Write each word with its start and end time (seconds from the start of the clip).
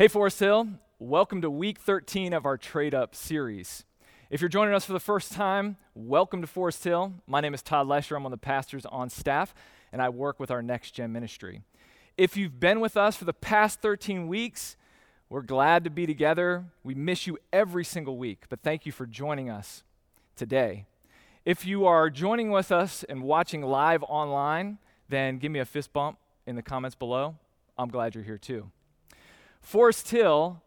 Hey, 0.00 0.08
Forest 0.08 0.40
Hill, 0.40 0.66
welcome 0.98 1.42
to 1.42 1.50
week 1.50 1.78
13 1.78 2.32
of 2.32 2.46
our 2.46 2.56
Trade 2.56 2.94
Up 2.94 3.14
series. 3.14 3.84
If 4.30 4.40
you're 4.40 4.48
joining 4.48 4.72
us 4.72 4.86
for 4.86 4.94
the 4.94 4.98
first 4.98 5.30
time, 5.30 5.76
welcome 5.94 6.40
to 6.40 6.46
Forest 6.46 6.82
Hill. 6.82 7.12
My 7.26 7.42
name 7.42 7.52
is 7.52 7.60
Todd 7.60 7.86
Lesher. 7.86 8.16
I'm 8.16 8.22
one 8.22 8.32
of 8.32 8.40
the 8.40 8.42
pastors 8.42 8.86
on 8.86 9.10
staff, 9.10 9.54
and 9.92 10.00
I 10.00 10.08
work 10.08 10.40
with 10.40 10.50
our 10.50 10.62
Next 10.62 10.92
Gen 10.92 11.12
ministry. 11.12 11.60
If 12.16 12.34
you've 12.34 12.58
been 12.58 12.80
with 12.80 12.96
us 12.96 13.14
for 13.14 13.26
the 13.26 13.34
past 13.34 13.82
13 13.82 14.26
weeks, 14.26 14.78
we're 15.28 15.42
glad 15.42 15.84
to 15.84 15.90
be 15.90 16.06
together. 16.06 16.64
We 16.82 16.94
miss 16.94 17.26
you 17.26 17.36
every 17.52 17.84
single 17.84 18.16
week, 18.16 18.44
but 18.48 18.62
thank 18.62 18.86
you 18.86 18.92
for 18.92 19.04
joining 19.04 19.50
us 19.50 19.82
today. 20.34 20.86
If 21.44 21.66
you 21.66 21.84
are 21.84 22.08
joining 22.08 22.50
with 22.50 22.72
us 22.72 23.04
and 23.06 23.22
watching 23.22 23.60
live 23.60 24.02
online, 24.04 24.78
then 25.10 25.36
give 25.36 25.52
me 25.52 25.58
a 25.58 25.66
fist 25.66 25.92
bump 25.92 26.16
in 26.46 26.56
the 26.56 26.62
comments 26.62 26.94
below. 26.94 27.36
I'm 27.76 27.90
glad 27.90 28.14
you're 28.14 28.24
here 28.24 28.38
too. 28.38 28.70
Forest 29.60 30.10
Hill 30.10 30.62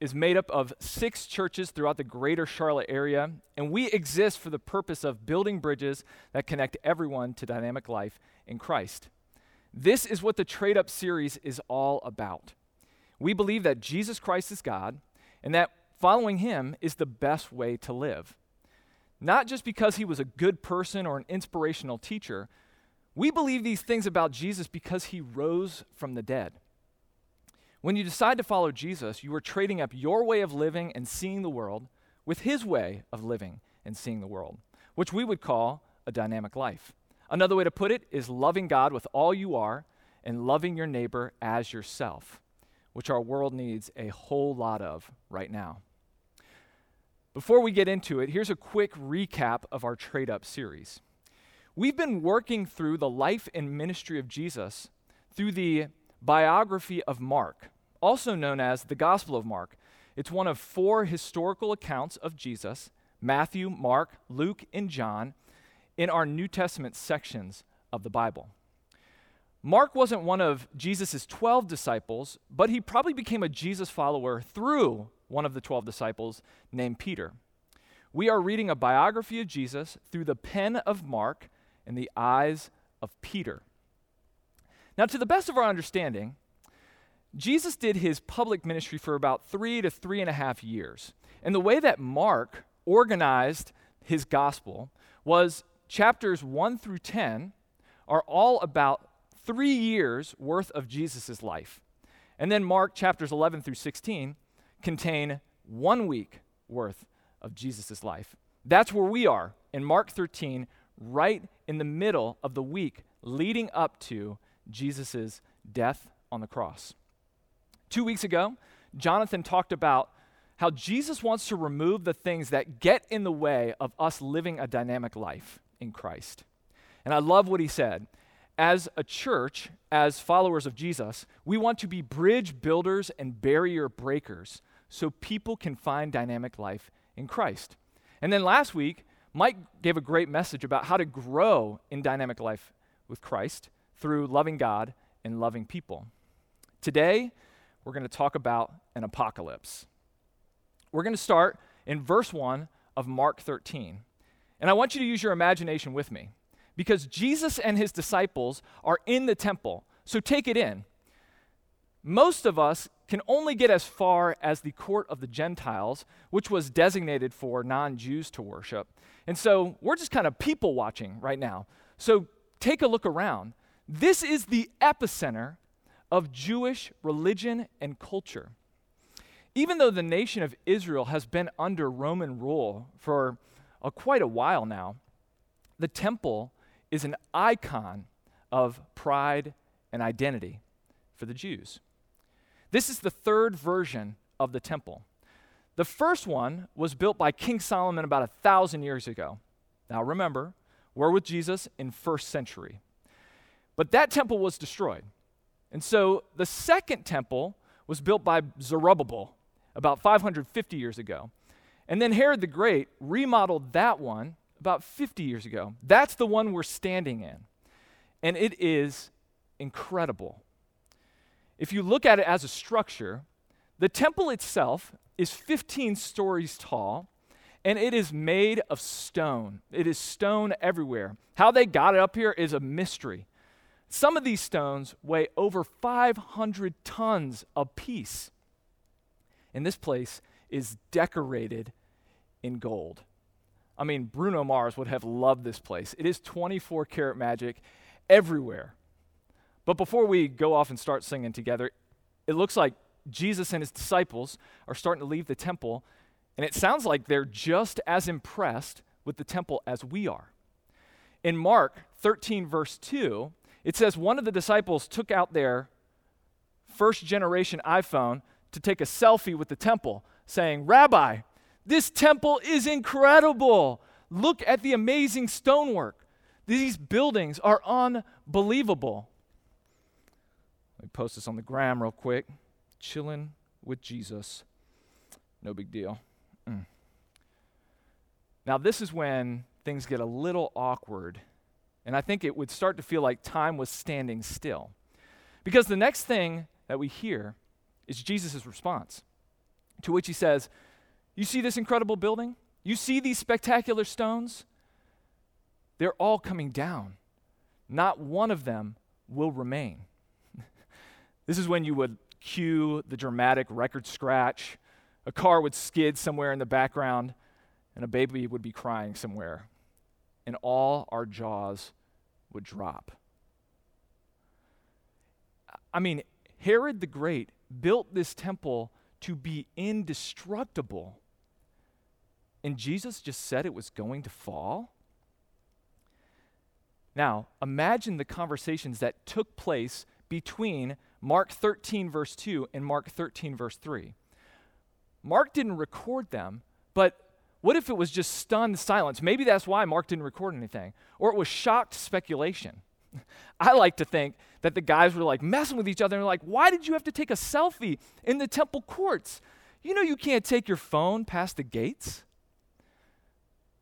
is 0.00 0.14
made 0.14 0.36
up 0.36 0.50
of 0.50 0.72
six 0.80 1.26
churches 1.26 1.70
throughout 1.70 1.96
the 1.96 2.04
greater 2.04 2.44
Charlotte 2.44 2.86
area, 2.88 3.30
and 3.56 3.70
we 3.70 3.86
exist 3.90 4.38
for 4.38 4.50
the 4.50 4.58
purpose 4.58 5.04
of 5.04 5.24
building 5.24 5.60
bridges 5.60 6.02
that 6.32 6.46
connect 6.46 6.76
everyone 6.82 7.34
to 7.34 7.46
dynamic 7.46 7.88
life 7.88 8.18
in 8.46 8.58
Christ. 8.58 9.08
This 9.72 10.04
is 10.04 10.22
what 10.22 10.36
the 10.36 10.44
Trade 10.44 10.76
Up 10.76 10.90
series 10.90 11.36
is 11.38 11.60
all 11.68 12.00
about. 12.04 12.52
We 13.18 13.32
believe 13.32 13.62
that 13.62 13.80
Jesus 13.80 14.18
Christ 14.18 14.50
is 14.50 14.60
God 14.60 14.98
and 15.42 15.54
that 15.54 15.70
following 16.00 16.38
him 16.38 16.74
is 16.80 16.96
the 16.96 17.06
best 17.06 17.52
way 17.52 17.76
to 17.78 17.92
live. 17.92 18.36
Not 19.20 19.46
just 19.46 19.64
because 19.64 19.96
he 19.96 20.04
was 20.04 20.18
a 20.18 20.24
good 20.24 20.62
person 20.62 21.06
or 21.06 21.16
an 21.16 21.24
inspirational 21.28 21.96
teacher, 21.96 22.48
we 23.14 23.30
believe 23.30 23.62
these 23.62 23.82
things 23.82 24.04
about 24.04 24.32
Jesus 24.32 24.66
because 24.66 25.06
he 25.06 25.20
rose 25.20 25.84
from 25.94 26.14
the 26.14 26.22
dead. 26.22 26.54
When 27.82 27.96
you 27.96 28.04
decide 28.04 28.38
to 28.38 28.44
follow 28.44 28.70
Jesus, 28.70 29.24
you 29.24 29.34
are 29.34 29.40
trading 29.40 29.80
up 29.80 29.90
your 29.92 30.22
way 30.22 30.40
of 30.40 30.54
living 30.54 30.92
and 30.92 31.06
seeing 31.06 31.42
the 31.42 31.50
world 31.50 31.88
with 32.24 32.42
his 32.42 32.64
way 32.64 33.02
of 33.12 33.24
living 33.24 33.60
and 33.84 33.96
seeing 33.96 34.20
the 34.20 34.28
world, 34.28 34.58
which 34.94 35.12
we 35.12 35.24
would 35.24 35.40
call 35.40 35.82
a 36.06 36.12
dynamic 36.12 36.54
life. 36.54 36.92
Another 37.28 37.56
way 37.56 37.64
to 37.64 37.72
put 37.72 37.90
it 37.90 38.04
is 38.12 38.28
loving 38.28 38.68
God 38.68 38.92
with 38.92 39.08
all 39.12 39.34
you 39.34 39.56
are 39.56 39.84
and 40.22 40.46
loving 40.46 40.76
your 40.76 40.86
neighbor 40.86 41.32
as 41.42 41.72
yourself, 41.72 42.40
which 42.92 43.10
our 43.10 43.20
world 43.20 43.52
needs 43.52 43.90
a 43.96 44.08
whole 44.08 44.54
lot 44.54 44.80
of 44.80 45.10
right 45.28 45.50
now. 45.50 45.78
Before 47.34 47.60
we 47.60 47.72
get 47.72 47.88
into 47.88 48.20
it, 48.20 48.30
here's 48.30 48.50
a 48.50 48.54
quick 48.54 48.94
recap 48.94 49.64
of 49.72 49.82
our 49.82 49.96
Trade 49.96 50.30
Up 50.30 50.44
series. 50.44 51.00
We've 51.74 51.96
been 51.96 52.22
working 52.22 52.64
through 52.64 52.98
the 52.98 53.10
life 53.10 53.48
and 53.52 53.76
ministry 53.76 54.20
of 54.20 54.28
Jesus 54.28 54.88
through 55.34 55.52
the 55.52 55.88
biography 56.24 57.02
of 57.04 57.20
Mark, 57.20 57.70
also 58.00 58.34
known 58.34 58.60
as 58.60 58.84
the 58.84 58.94
Gospel 58.94 59.36
of 59.36 59.44
Mark. 59.44 59.76
It's 60.16 60.30
one 60.30 60.46
of 60.46 60.58
four 60.58 61.04
historical 61.04 61.72
accounts 61.72 62.16
of 62.16 62.36
Jesus 62.36 62.90
Matthew, 63.20 63.70
Mark, 63.70 64.18
Luke, 64.28 64.64
and 64.72 64.88
John 64.88 65.34
in 65.96 66.10
our 66.10 66.26
New 66.26 66.48
Testament 66.48 66.96
sections 66.96 67.62
of 67.92 68.02
the 68.02 68.10
Bible. 68.10 68.48
Mark 69.62 69.94
wasn't 69.94 70.22
one 70.22 70.40
of 70.40 70.66
Jesus' 70.76 71.24
12 71.26 71.68
disciples, 71.68 72.36
but 72.50 72.68
he 72.68 72.80
probably 72.80 73.12
became 73.12 73.44
a 73.44 73.48
Jesus 73.48 73.90
follower 73.90 74.40
through 74.40 75.08
one 75.28 75.46
of 75.46 75.54
the 75.54 75.60
12 75.60 75.84
disciples 75.84 76.42
named 76.72 76.98
Peter. 76.98 77.32
We 78.12 78.28
are 78.28 78.40
reading 78.40 78.68
a 78.68 78.74
biography 78.74 79.40
of 79.40 79.46
Jesus 79.46 79.96
through 80.10 80.24
the 80.24 80.34
pen 80.34 80.76
of 80.76 81.06
Mark 81.06 81.48
and 81.86 81.96
the 81.96 82.10
eyes 82.16 82.70
of 83.00 83.18
Peter. 83.22 83.62
Now, 84.96 85.06
to 85.06 85.18
the 85.18 85.26
best 85.26 85.48
of 85.48 85.56
our 85.56 85.64
understanding, 85.64 86.36
Jesus 87.34 87.76
did 87.76 87.96
his 87.96 88.20
public 88.20 88.66
ministry 88.66 88.98
for 88.98 89.14
about 89.14 89.46
three 89.46 89.80
to 89.80 89.90
three 89.90 90.20
and 90.20 90.28
a 90.28 90.34
half 90.34 90.62
years. 90.62 91.12
And 91.42 91.54
the 91.54 91.60
way 91.60 91.80
that 91.80 91.98
Mark 91.98 92.64
organized 92.84 93.72
his 94.04 94.24
gospel 94.24 94.90
was 95.24 95.64
chapters 95.88 96.44
1 96.44 96.78
through 96.78 96.98
10 96.98 97.52
are 98.06 98.22
all 98.26 98.60
about 98.60 99.08
three 99.44 99.72
years 99.72 100.34
worth 100.38 100.70
of 100.72 100.88
Jesus' 100.88 101.42
life. 101.42 101.80
And 102.38 102.50
then 102.50 102.64
Mark 102.64 102.94
chapters 102.94 103.32
11 103.32 103.62
through 103.62 103.74
16 103.74 104.36
contain 104.82 105.40
one 105.64 106.06
week 106.06 106.40
worth 106.68 107.06
of 107.40 107.54
Jesus' 107.54 108.04
life. 108.04 108.36
That's 108.64 108.92
where 108.92 109.04
we 109.04 109.26
are 109.26 109.54
in 109.72 109.84
Mark 109.84 110.10
13, 110.10 110.66
right 110.98 111.42
in 111.66 111.78
the 111.78 111.84
middle 111.84 112.38
of 112.42 112.54
the 112.54 112.62
week 112.62 113.04
leading 113.22 113.70
up 113.72 113.98
to 114.00 114.38
Jesus' 114.72 115.40
death 115.70 116.08
on 116.30 116.40
the 116.40 116.46
cross. 116.46 116.94
Two 117.90 118.04
weeks 118.04 118.24
ago, 118.24 118.54
Jonathan 118.96 119.42
talked 119.42 119.72
about 119.72 120.10
how 120.56 120.70
Jesus 120.70 121.22
wants 121.22 121.48
to 121.48 121.56
remove 121.56 122.04
the 122.04 122.14
things 122.14 122.50
that 122.50 122.80
get 122.80 123.04
in 123.10 123.24
the 123.24 123.32
way 123.32 123.74
of 123.80 123.92
us 123.98 124.22
living 124.22 124.58
a 124.58 124.66
dynamic 124.66 125.16
life 125.16 125.58
in 125.80 125.92
Christ. 125.92 126.44
And 127.04 127.12
I 127.12 127.18
love 127.18 127.48
what 127.48 127.60
he 127.60 127.68
said. 127.68 128.06
As 128.56 128.88
a 128.96 129.02
church, 129.02 129.70
as 129.90 130.20
followers 130.20 130.66
of 130.66 130.74
Jesus, 130.74 131.26
we 131.44 131.56
want 131.56 131.78
to 131.78 131.86
be 131.86 132.00
bridge 132.00 132.60
builders 132.60 133.10
and 133.18 133.40
barrier 133.40 133.88
breakers 133.88 134.62
so 134.88 135.10
people 135.10 135.56
can 135.56 135.74
find 135.74 136.12
dynamic 136.12 136.58
life 136.58 136.90
in 137.16 137.26
Christ. 137.26 137.76
And 138.20 138.32
then 138.32 138.44
last 138.44 138.74
week, 138.74 139.04
Mike 139.34 139.56
gave 139.80 139.96
a 139.96 140.02
great 140.02 140.28
message 140.28 140.64
about 140.64 140.84
how 140.84 140.96
to 140.96 141.04
grow 141.04 141.80
in 141.90 142.02
dynamic 142.02 142.40
life 142.40 142.72
with 143.08 143.20
Christ 143.20 143.70
through 144.02 144.26
loving 144.26 144.58
God 144.58 144.92
and 145.24 145.40
loving 145.40 145.64
people. 145.64 146.08
Today, 146.80 147.30
we're 147.84 147.92
going 147.92 148.02
to 148.02 148.08
talk 148.08 148.34
about 148.34 148.72
an 148.96 149.04
apocalypse. 149.04 149.86
We're 150.90 151.04
going 151.04 151.14
to 151.14 151.22
start 151.22 151.58
in 151.86 152.02
verse 152.02 152.32
1 152.32 152.68
of 152.96 153.06
Mark 153.06 153.40
13. 153.40 154.00
And 154.60 154.68
I 154.68 154.72
want 154.72 154.94
you 154.94 155.00
to 155.00 155.06
use 155.06 155.22
your 155.22 155.32
imagination 155.32 155.92
with 155.92 156.10
me 156.10 156.30
because 156.76 157.06
Jesus 157.06 157.60
and 157.60 157.78
his 157.78 157.92
disciples 157.92 158.60
are 158.82 158.98
in 159.06 159.26
the 159.26 159.36
temple. 159.36 159.84
So 160.04 160.18
take 160.18 160.48
it 160.48 160.56
in. 160.56 160.84
Most 162.02 162.44
of 162.44 162.58
us 162.58 162.88
can 163.06 163.20
only 163.28 163.54
get 163.54 163.70
as 163.70 163.84
far 163.84 164.36
as 164.42 164.60
the 164.60 164.72
court 164.72 165.06
of 165.08 165.20
the 165.20 165.28
Gentiles, 165.28 166.04
which 166.30 166.50
was 166.50 166.70
designated 166.70 167.32
for 167.32 167.62
non 167.62 167.96
Jews 167.96 168.32
to 168.32 168.42
worship. 168.42 168.88
And 169.28 169.38
so 169.38 169.78
we're 169.80 169.94
just 169.94 170.10
kind 170.10 170.26
of 170.26 170.40
people 170.40 170.74
watching 170.74 171.20
right 171.20 171.38
now. 171.38 171.66
So 171.98 172.26
take 172.58 172.82
a 172.82 172.88
look 172.88 173.06
around. 173.06 173.52
This 173.88 174.22
is 174.22 174.46
the 174.46 174.70
epicenter 174.80 175.56
of 176.10 176.32
Jewish 176.32 176.92
religion 177.02 177.68
and 177.80 177.98
culture. 177.98 178.50
Even 179.54 179.78
though 179.78 179.90
the 179.90 180.02
nation 180.02 180.42
of 180.42 180.54
Israel 180.64 181.06
has 181.06 181.26
been 181.26 181.50
under 181.58 181.90
Roman 181.90 182.38
rule 182.38 182.88
for 182.98 183.36
a, 183.82 183.90
quite 183.90 184.22
a 184.22 184.26
while 184.26 184.64
now, 184.64 184.96
the 185.78 185.88
temple 185.88 186.52
is 186.90 187.04
an 187.04 187.16
icon 187.34 188.04
of 188.50 188.80
pride 188.94 189.54
and 189.92 190.00
identity 190.00 190.60
for 191.16 191.26
the 191.26 191.34
Jews. 191.34 191.80
This 192.70 192.88
is 192.88 193.00
the 193.00 193.10
third 193.10 193.56
version 193.56 194.16
of 194.40 194.52
the 194.52 194.60
temple. 194.60 195.02
The 195.76 195.84
first 195.84 196.26
one 196.26 196.68
was 196.74 196.94
built 196.94 197.18
by 197.18 197.32
King 197.32 197.60
Solomon 197.60 198.04
about 198.04 198.22
a 198.22 198.30
thousand 198.42 198.82
years 198.82 199.06
ago. 199.06 199.38
Now 199.90 200.02
remember, 200.02 200.52
we're 200.94 201.10
with 201.10 201.24
Jesus 201.24 201.68
in 201.78 201.90
first 201.90 202.28
century. 202.28 202.80
But 203.76 203.90
that 203.92 204.10
temple 204.10 204.38
was 204.38 204.58
destroyed. 204.58 205.04
And 205.70 205.82
so 205.82 206.24
the 206.36 206.46
second 206.46 207.04
temple 207.04 207.56
was 207.86 208.00
built 208.00 208.22
by 208.22 208.42
Zerubbabel 208.60 209.34
about 209.74 210.02
550 210.02 210.76
years 210.76 210.98
ago. 210.98 211.30
And 211.88 212.00
then 212.00 212.12
Herod 212.12 212.40
the 212.40 212.46
Great 212.46 212.88
remodeled 213.00 213.72
that 213.72 213.98
one 213.98 214.36
about 214.60 214.84
50 214.84 215.22
years 215.22 215.46
ago. 215.46 215.74
That's 215.82 216.14
the 216.14 216.26
one 216.26 216.52
we're 216.52 216.62
standing 216.62 217.20
in. 217.20 217.38
And 218.22 218.36
it 218.36 218.60
is 218.60 219.10
incredible. 219.58 220.42
If 221.58 221.72
you 221.72 221.82
look 221.82 222.06
at 222.06 222.18
it 222.18 222.26
as 222.26 222.44
a 222.44 222.48
structure, 222.48 223.22
the 223.78 223.88
temple 223.88 224.30
itself 224.30 224.92
is 225.18 225.30
15 225.30 225.96
stories 225.96 226.56
tall 226.58 227.08
and 227.64 227.78
it 227.78 227.94
is 227.94 228.12
made 228.12 228.60
of 228.70 228.80
stone. 228.80 229.60
It 229.70 229.86
is 229.86 229.98
stone 229.98 230.54
everywhere. 230.60 231.16
How 231.34 231.50
they 231.50 231.66
got 231.66 231.94
it 231.94 232.00
up 232.00 232.16
here 232.16 232.32
is 232.32 232.52
a 232.52 232.60
mystery. 232.60 233.26
Some 233.94 234.16
of 234.16 234.24
these 234.24 234.40
stones 234.40 234.94
weigh 235.02 235.28
over 235.36 235.62
500 235.62 236.74
tons 236.82 237.44
apiece. 237.54 238.30
And 239.52 239.66
this 239.66 239.76
place 239.76 240.22
is 240.48 240.78
decorated 240.90 241.74
in 242.42 242.54
gold. 242.54 243.02
I 243.76 243.84
mean, 243.84 244.04
Bruno 244.04 244.44
Mars 244.44 244.78
would 244.78 244.88
have 244.88 245.04
loved 245.04 245.44
this 245.44 245.58
place. 245.58 245.94
It 245.98 246.06
is 246.06 246.20
24 246.20 246.86
karat 246.86 247.18
magic 247.18 247.60
everywhere. 248.08 248.76
But 249.66 249.76
before 249.76 250.06
we 250.06 250.26
go 250.26 250.54
off 250.54 250.70
and 250.70 250.80
start 250.80 251.04
singing 251.04 251.34
together, 251.34 251.70
it 252.26 252.32
looks 252.32 252.56
like 252.56 252.72
Jesus 253.10 253.52
and 253.52 253.60
his 253.60 253.70
disciples 253.70 254.38
are 254.66 254.74
starting 254.74 255.00
to 255.00 255.06
leave 255.06 255.26
the 255.26 255.34
temple, 255.34 255.84
and 256.38 256.46
it 256.46 256.54
sounds 256.54 256.86
like 256.86 257.08
they're 257.08 257.26
just 257.26 257.78
as 257.86 258.08
impressed 258.08 258.80
with 259.04 259.18
the 259.18 259.24
temple 259.24 259.62
as 259.66 259.84
we 259.84 260.08
are. 260.08 260.32
In 261.22 261.36
Mark 261.36 261.84
13, 261.98 262.46
verse 262.46 262.78
2, 262.78 263.32
it 263.64 263.76
says 263.76 263.96
one 263.96 264.18
of 264.18 264.24
the 264.24 264.32
disciples 264.32 264.88
took 264.88 265.10
out 265.10 265.32
their 265.32 265.68
first 266.68 267.04
generation 267.04 267.60
iPhone, 267.66 268.22
to 268.52 268.60
take 268.60 268.80
a 268.80 268.84
selfie 268.84 269.34
with 269.34 269.48
the 269.48 269.56
temple, 269.56 270.04
saying, 270.26 270.66
Rabbi, 270.66 271.18
this 271.64 271.90
temple 271.90 272.40
is 272.44 272.66
incredible. 272.66 273.80
Look 274.10 274.42
at 274.46 274.62
the 274.62 274.72
amazing 274.74 275.28
stonework. 275.28 276.06
These 276.46 276.76
buildings 276.76 277.38
are 277.38 277.62
unbelievable. 277.64 279.08
Let 280.78 280.84
me 280.84 280.90
post 280.92 281.14
this 281.14 281.26
on 281.26 281.36
the 281.36 281.42
gram 281.42 281.82
real 281.82 281.92
quick. 281.92 282.26
Chilling 282.78 283.32
with 283.64 283.80
Jesus. 283.80 284.44
No 285.42 285.54
big 285.54 285.70
deal. 285.70 285.98
Mm. 286.48 286.66
Now, 288.44 288.58
this 288.58 288.80
is 288.80 288.92
when 288.92 289.44
things 289.64 289.86
get 289.86 290.00
a 290.00 290.04
little 290.04 290.52
awkward, 290.54 291.20
and 291.84 291.96
I 291.96 292.00
think 292.00 292.24
it 292.24 292.36
would 292.36 292.50
start 292.50 292.76
to 292.76 292.82
feel 292.82 293.02
like 293.02 293.22
time 293.22 293.56
was 293.56 293.68
standing 293.68 294.22
still. 294.22 294.70
Because 295.44 295.66
the 295.66 295.76
next 295.76 296.04
thing 296.04 296.46
that 296.68 296.78
we 296.78 296.88
hear 296.88 297.34
is 297.86 298.02
Jesus' 298.02 298.46
response, 298.46 299.02
to 299.82 299.92
which 299.92 300.06
he 300.06 300.12
says, 300.12 300.48
You 301.16 301.24
see 301.24 301.40
this 301.40 301.56
incredible 301.56 301.96
building? 301.96 302.36
You 302.62 302.76
see 302.76 303.00
these 303.00 303.18
spectacular 303.18 303.84
stones? 303.84 304.44
They're 305.78 305.94
all 305.94 306.18
coming 306.18 306.50
down. 306.50 306.94
Not 307.68 307.98
one 307.98 308.30
of 308.30 308.44
them 308.44 308.76
will 309.08 309.32
remain. 309.32 309.78
this 311.26 311.38
is 311.38 311.48
when 311.48 311.64
you 311.64 311.74
would 311.74 311.98
cue 312.20 312.84
the 312.88 312.96
dramatic 312.96 313.48
record 313.50 313.86
scratch, 313.86 314.58
a 315.06 315.12
car 315.12 315.40
would 315.40 315.54
skid 315.54 315.98
somewhere 315.98 316.32
in 316.32 316.38
the 316.38 316.46
background, 316.46 317.14
and 317.74 317.84
a 317.84 317.88
baby 317.88 318.26
would 318.26 318.42
be 318.42 318.52
crying 318.52 318.94
somewhere, 318.94 319.48
and 320.26 320.36
all 320.42 320.88
our 320.90 321.06
jaws 321.06 321.72
would 322.32 322.44
drop. 322.44 322.92
I 325.72 325.80
mean, 325.80 326.02
Herod 326.38 326.80
the 326.80 326.86
Great 326.86 327.30
built 327.60 327.94
this 327.94 328.14
temple 328.14 328.72
to 329.00 329.14
be 329.14 329.46
indestructible. 329.56 330.98
And 332.44 332.56
Jesus 332.56 333.00
just 333.00 333.24
said 333.24 333.46
it 333.46 333.54
was 333.54 333.70
going 333.70 334.02
to 334.02 334.10
fall? 334.10 334.74
Now, 336.94 337.28
imagine 337.40 337.96
the 337.96 338.04
conversations 338.04 338.80
that 338.80 339.06
took 339.06 339.36
place 339.36 339.86
between 340.08 340.76
Mark 341.00 341.30
13, 341.30 341.90
verse 341.90 342.14
2, 342.14 342.48
and 342.52 342.64
Mark 342.64 342.90
13, 342.90 343.36
verse 343.36 343.56
3. 343.56 343.94
Mark 345.02 345.32
didn't 345.32 345.56
record 345.56 346.10
them, 346.10 346.42
but 346.74 347.01
what 347.42 347.56
if 347.56 347.68
it 347.68 347.76
was 347.76 347.90
just 347.90 348.12
stunned 348.12 348.58
silence? 348.58 349.02
Maybe 349.02 349.24
that's 349.24 349.46
why 349.46 349.64
Mark 349.64 349.88
didn't 349.88 350.04
record 350.04 350.34
anything. 350.34 350.72
Or 350.98 351.12
it 351.12 351.16
was 351.16 351.28
shocked 351.28 351.74
speculation. 351.74 352.62
I 353.40 353.52
like 353.52 353.76
to 353.76 353.84
think 353.84 354.14
that 354.42 354.54
the 354.54 354.60
guys 354.60 354.94
were 354.94 355.02
like 355.02 355.22
messing 355.22 355.56
with 355.56 355.68
each 355.68 355.82
other 355.82 355.96
and 355.96 356.06
like, 356.06 356.22
why 356.22 356.50
did 356.50 356.66
you 356.66 356.72
have 356.72 356.84
to 356.84 356.92
take 356.92 357.10
a 357.10 357.14
selfie 357.14 357.78
in 358.04 358.18
the 358.18 358.28
temple 358.28 358.62
courts? 358.62 359.20
You 359.62 359.74
know 359.74 359.82
you 359.82 359.96
can't 359.96 360.24
take 360.24 360.48
your 360.48 360.56
phone 360.56 361.04
past 361.04 361.36
the 361.36 361.42
gates. 361.42 362.04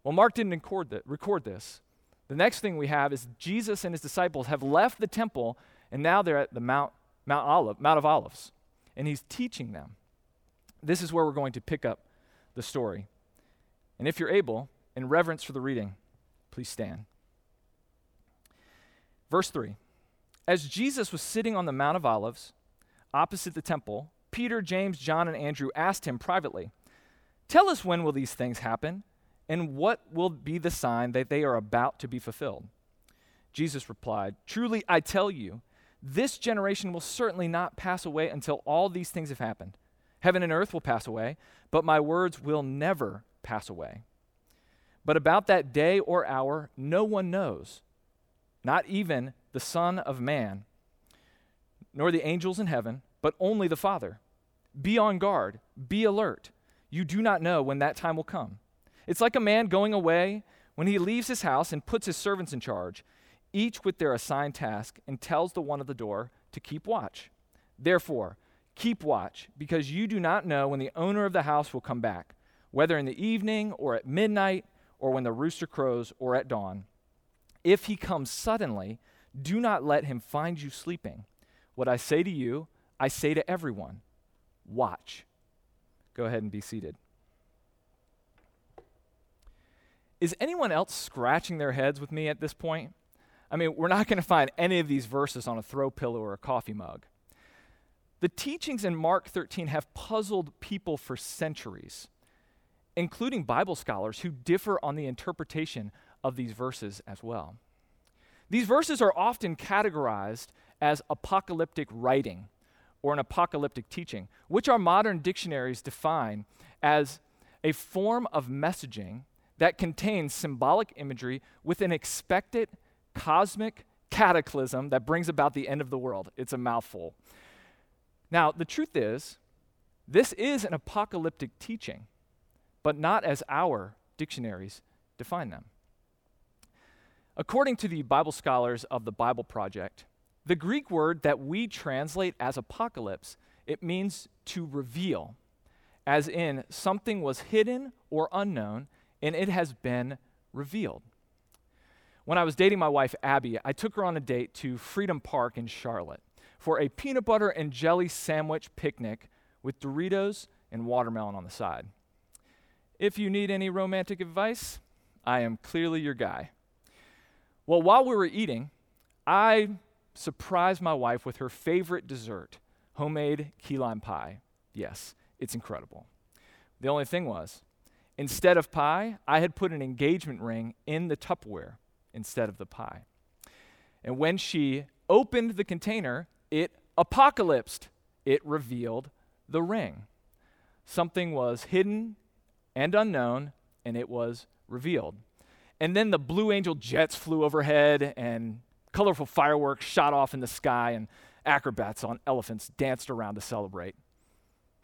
Well, 0.05 0.13
Mark 0.13 0.35
didn't 0.35 0.53
record, 0.53 0.91
that, 0.91 1.03
record 1.07 1.45
this. 1.45 1.81
The 2.29 2.37
next 2.37 2.61
thing 2.61 2.77
we 2.77 2.87
have 2.87 3.13
is 3.13 3.29
Jesus 3.39 3.85
and 3.85 3.95
his 3.95 4.01
disciples 4.01 4.47
have 4.47 4.63
left 4.63 5.01
the 5.01 5.07
temple 5.07 5.59
and 5.91 6.03
now 6.03 6.23
they're 6.23 6.39
at 6.39 6.55
the 6.55 6.61
Mount, 6.61 6.93
Mount, 7.25 7.47
Olive, 7.49 7.81
Mount 7.81 7.99
of 7.99 8.05
Olives 8.05 8.53
and 8.95 9.09
he's 9.09 9.25
teaching 9.31 9.73
them. 9.73 9.97
This 10.83 11.03
is 11.03 11.13
where 11.13 11.25
we're 11.25 11.33
going 11.33 11.53
to 11.53 11.61
pick 11.61 11.85
up 11.85 12.01
the 12.55 12.63
story. 12.63 13.07
And 14.01 14.09
if 14.09 14.19
you're 14.19 14.31
able, 14.31 14.71
in 14.97 15.11
reverence 15.11 15.45
for 15.45 15.53
the 15.53 15.61
reading, 15.61 15.95
please 16.51 16.71
stand. 16.71 17.05
Verse 19.31 19.51
3 19.51 19.77
As 20.49 20.67
Jesus 20.67 21.13
was 21.13 21.21
sitting 21.21 21.55
on 21.55 21.67
the 21.67 21.73
Mount 21.73 21.99
of 21.99 22.07
Olives, 22.07 22.55
opposite 23.13 23.53
the 23.53 23.61
temple, 23.61 24.11
Peter, 24.31 24.63
James, 24.63 24.99
John, 24.99 25.29
and 25.29 25.37
Andrew 25.37 25.69
asked 25.77 26.07
him 26.07 26.19
privately, 26.19 26.71
Tell 27.47 27.69
us 27.69 27.85
when 27.85 28.03
will 28.03 28.13
these 28.13 28.33
things 28.33 28.61
happen, 28.61 29.03
and 29.51 29.77
what 29.77 30.01
will 30.11 30.31
be 30.31 30.57
the 30.57 30.71
sign 30.71 31.13
that 31.13 31.29
they 31.29 31.45
are 31.45 31.57
about 31.57 31.99
to 31.99 32.09
be 32.09 32.19
fulfilled? 32.19 32.69
Jesus 33.53 33.91
replied, 33.91 34.35
Truly 34.47 34.83
I 34.89 35.01
tell 35.01 35.31
you, 35.31 35.61
this 36.03 36.39
generation 36.39 36.95
will 36.95 37.01
certainly 37.01 37.49
not 37.49 37.77
pass 37.77 38.07
away 38.07 38.31
until 38.31 38.63
all 38.65 38.89
these 38.89 39.11
things 39.11 39.29
have 39.29 39.41
happened. 39.41 39.77
Heaven 40.21 40.43
and 40.43 40.53
earth 40.53 40.73
will 40.73 40.81
pass 40.81 41.07
away, 41.07 41.37
but 41.71 41.85
my 41.85 42.01
words 42.01 42.41
will 42.41 42.63
never 42.63 43.25
pass 43.43 43.69
away. 43.69 44.05
But 45.05 45.17
about 45.17 45.47
that 45.47 45.73
day 45.73 45.99
or 45.99 46.27
hour, 46.27 46.71
no 46.77 47.05
one 47.05 47.31
knows 47.31 47.83
not 48.63 48.87
even 48.87 49.33
the 49.53 49.61
Son 49.61 49.99
of 49.99 50.21
Man, 50.21 50.65
nor 51.95 52.11
the 52.11 52.27
angels 52.27 52.61
in 52.61 52.67
heaven, 52.67 53.03
but 53.23 53.35
only 53.41 53.69
the 53.69 53.77
Father. 53.77 54.21
Be 54.81 54.99
on 54.99 55.19
guard, 55.19 55.61
be 55.89 56.05
alert. 56.05 56.51
You 56.91 57.05
do 57.05 57.23
not 57.23 57.43
know 57.43 57.63
when 57.63 57.79
that 57.79 57.97
time 57.97 58.17
will 58.17 58.25
come. 58.25 58.59
It's 59.07 59.21
like 59.21 59.35
a 59.35 59.41
man 59.41 59.67
going 59.67 59.93
away 59.93 60.45
when 60.75 60.87
he 60.87 60.99
leaves 60.99 61.29
his 61.29 61.43
house 61.43 61.73
and 61.73 61.85
puts 61.85 62.07
his 62.07 62.17
servants 62.17 62.53
in 62.53 62.61
charge, 62.61 63.05
each 63.53 63.85
with 63.85 63.99
their 63.99 64.15
assigned 64.15 64.55
task, 64.55 64.99
and 65.07 65.21
tells 65.21 65.53
the 65.53 65.63
one 65.63 65.81
at 65.81 65.87
the 65.87 65.95
door 65.95 66.31
to 66.53 66.61
keep 66.61 66.87
watch. 66.87 67.31
Therefore, 67.79 68.37
keep 68.75 69.03
watch, 69.03 69.49
because 69.59 69.91
you 69.91 70.07
do 70.07 70.21
not 70.21 70.47
know 70.47 70.69
when 70.69 70.79
the 70.79 70.93
owner 70.95 71.25
of 71.25 71.33
the 71.33 71.43
house 71.43 71.75
will 71.75 71.81
come 71.81 72.01
back, 72.01 72.35
whether 72.71 72.99
in 72.99 73.07
the 73.07 73.25
evening 73.25 73.73
or 73.73 73.95
at 73.95 74.07
midnight 74.07 74.65
or 74.99 75.11
when 75.11 75.25
the 75.25 75.33
rooster 75.33 75.67
crows 75.67 76.13
or 76.19 76.35
at 76.35 76.49
dawn. 76.49 76.85
If 77.65 77.87
he 77.87 77.97
comes 77.97 78.31
suddenly, 78.31 78.99
do 79.41 79.61
not 79.61 79.85
let 79.85 80.05
him 80.05 80.21
find 80.21 80.61
you 80.61 80.71
sleeping. 80.71 81.25
What 81.75 81.89
I 81.89 81.97
say 81.97 82.23
to 82.23 82.31
you, 82.31 82.69
I 82.99 83.09
say 83.09 83.35
to 83.35 83.51
everyone 83.51 84.03
watch. 84.67 85.25
Go 86.15 86.25
ahead 86.25 86.43
and 86.43 86.53
be 86.53 86.61
seated. 86.61 86.97
Is 90.21 90.37
anyone 90.39 90.71
else 90.71 90.95
scratching 90.95 91.59
their 91.59 91.73
heads 91.73 92.01
with 92.01 92.13
me 92.13 92.29
at 92.29 92.41
this 92.41 92.53
point? 92.53 92.95
I 93.51 93.57
mean, 93.57 93.75
we're 93.75 93.89
not 93.89 94.07
going 94.07 94.19
to 94.19 94.23
find 94.23 94.51
any 94.59 94.79
of 94.79 94.87
these 94.87 95.07
verses 95.07 95.49
on 95.49 95.59
a 95.59 95.63
throw 95.63 95.91
pillow 95.91 96.21
or 96.21 96.33
a 96.33 96.39
coffee 96.39 96.75
mug. 96.75 97.07
The 98.21 98.29
teachings 98.29 98.85
in 98.85 98.95
Mark 98.95 99.29
13 99.29 99.69
have 99.69 99.93
puzzled 99.95 100.59
people 100.61 100.99
for 100.99 101.17
centuries, 101.17 102.09
including 103.01 103.45
Bible 103.45 103.75
scholars 103.75 104.21
who 104.21 104.29
differ 104.29 104.79
on 104.83 104.95
the 104.95 105.07
interpretation 105.07 105.91
of 106.23 106.37
these 106.37 106.53
verses 106.53 107.03
as 107.07 107.23
well. 107.23 107.57
These 108.51 108.67
verses 108.67 109.01
are 109.01 109.17
often 109.17 109.57
categorized 109.57 110.49
as 110.81 111.01
apocalyptic 111.09 111.89
writing 111.91 112.49
or 113.03 113.15
an 113.15 113.19
apocalyptic 113.19 113.89
teaching, 113.89 114.29
which 114.49 114.69
our 114.69 114.79
modern 114.79 115.21
dictionaries 115.21 115.81
define 115.81 116.45
as 116.83 117.21
a 117.65 117.73
form 117.73 118.29
of 118.33 118.49
messaging 118.49 119.23
that 119.57 119.79
contains 119.79 120.35
symbolic 120.35 120.93
imagery 120.97 121.41
with 121.65 121.81
an 121.81 121.93
expected 121.93 122.69
cosmic 123.15 123.87
cataclysm 124.11 124.91
that 124.91 125.07
brings 125.07 125.29
about 125.29 125.55
the 125.55 125.69
end 125.69 125.81
of 125.81 125.89
the 125.89 125.99
world. 125.99 126.31
It's 126.37 126.53
a 126.53 126.59
mouthful. 126.59 127.15
Now, 128.31 128.53
the 128.53 128.65
truth 128.65 128.95
is, 128.95 129.39
this 130.07 130.33
is 130.35 130.65
an 130.65 130.75
apocalyptic 130.75 131.59
teaching, 131.59 132.07
but 132.83 132.99
not 132.99 133.25
as 133.25 133.43
our 133.49 133.97
dictionaries 134.17 134.83
define 135.19 135.51
them. 135.51 135.67
According 137.37 137.77
to 137.77 137.89
the 137.89 138.03
Bible 138.03 138.33
scholars 138.33 138.85
of 138.85 139.05
the 139.05 139.13
Bible 139.13 139.45
Project, 139.45 140.05
the 140.45 140.57
Greek 140.57 140.91
word 140.91 141.23
that 141.23 141.39
we 141.39 141.67
translate 141.67 142.35
as 142.41 142.57
apocalypse, 142.57 143.37
it 143.67 143.83
means 143.83 144.29
to 144.47 144.67
reveal, 144.67 145.37
as 146.07 146.29
in 146.29 146.65
something 146.69 147.23
was 147.23 147.41
hidden 147.41 147.93
or 148.11 148.29
unknown 148.33 148.89
and 149.23 149.37
it 149.37 149.49
has 149.49 149.73
been 149.73 150.19
revealed. 150.53 151.03
When 152.25 152.39
I 152.39 152.45
was 152.45 152.55
dating 152.55 152.79
my 152.79 152.89
wife 152.89 153.15
Abby, 153.23 153.59
I 153.65 153.73
took 153.73 153.97
her 153.97 154.05
on 154.05 154.17
a 154.17 154.21
date 154.21 154.55
to 154.55 154.77
Freedom 154.77 155.21
Park 155.21 155.57
in 155.57 155.67
Charlotte 155.67 156.23
for 156.59 156.81
a 156.81 156.89
peanut 156.89 157.25
butter 157.25 157.49
and 157.49 157.73
jelly 157.73 158.09
sandwich 158.09 158.75
picnic 158.77 159.31
with 159.63 159.81
Doritos 159.81 160.47
and 160.71 160.87
watermelon 160.87 161.35
on 161.35 161.45
the 161.45 161.51
side. 161.51 161.87
If 163.01 163.19
you 163.19 163.31
need 163.31 163.51
any 163.51 163.71
romantic 163.71 164.21
advice, 164.21 164.79
I 165.25 165.41
am 165.41 165.59
clearly 165.63 166.03
your 166.03 166.13
guy. 166.13 166.51
Well, 167.65 167.81
while 167.81 168.05
we 168.05 168.15
were 168.15 168.27
eating, 168.27 168.69
I 169.27 169.71
surprised 170.13 170.83
my 170.83 170.93
wife 170.93 171.25
with 171.25 171.39
her 171.39 171.49
favorite 171.49 172.07
dessert, 172.07 172.59
homemade 172.97 173.53
key 173.63 173.79
lime 173.79 174.03
pie. 174.03 174.43
Yes, 174.75 175.15
it's 175.39 175.55
incredible. 175.55 176.05
The 176.79 176.89
only 176.89 177.07
thing 177.07 177.25
was, 177.25 177.63
instead 178.19 178.59
of 178.59 178.71
pie, 178.71 179.17
I 179.27 179.41
had 179.41 179.57
put 179.57 179.73
an 179.73 179.81
engagement 179.81 180.43
ring 180.43 180.75
in 180.87 181.09
the 181.09 181.17
Tupperware 181.17 181.77
instead 182.13 182.51
of 182.51 182.59
the 182.59 182.67
pie. 182.67 183.07
And 184.05 184.19
when 184.19 184.37
she 184.37 184.85
opened 185.09 185.53
the 185.53 185.65
container, 185.65 186.29
it 186.51 186.73
apocalypsed. 186.99 187.89
It 188.27 188.45
revealed 188.45 189.09
the 189.49 189.63
ring. 189.63 190.03
Something 190.85 191.33
was 191.33 191.65
hidden 191.65 192.17
and 192.75 192.95
unknown, 192.95 193.53
and 193.85 193.97
it 193.97 194.09
was 194.09 194.47
revealed. 194.69 195.17
And 195.79 195.97
then 195.97 196.11
the 196.11 196.19
Blue 196.19 196.53
Angel 196.53 196.75
jets 196.75 197.15
flew 197.15 197.45
overhead, 197.45 198.15
and 198.17 198.61
colorful 198.93 199.27
fireworks 199.27 199.87
shot 199.87 200.13
off 200.13 200.35
in 200.35 200.41
the 200.41 200.47
sky, 200.47 200.93
and 200.93 201.09
acrobats 201.47 202.05
on 202.05 202.21
elephants 202.27 202.69
danced 202.77 203.11
around 203.11 203.35
to 203.37 203.41
celebrate. 203.41 203.95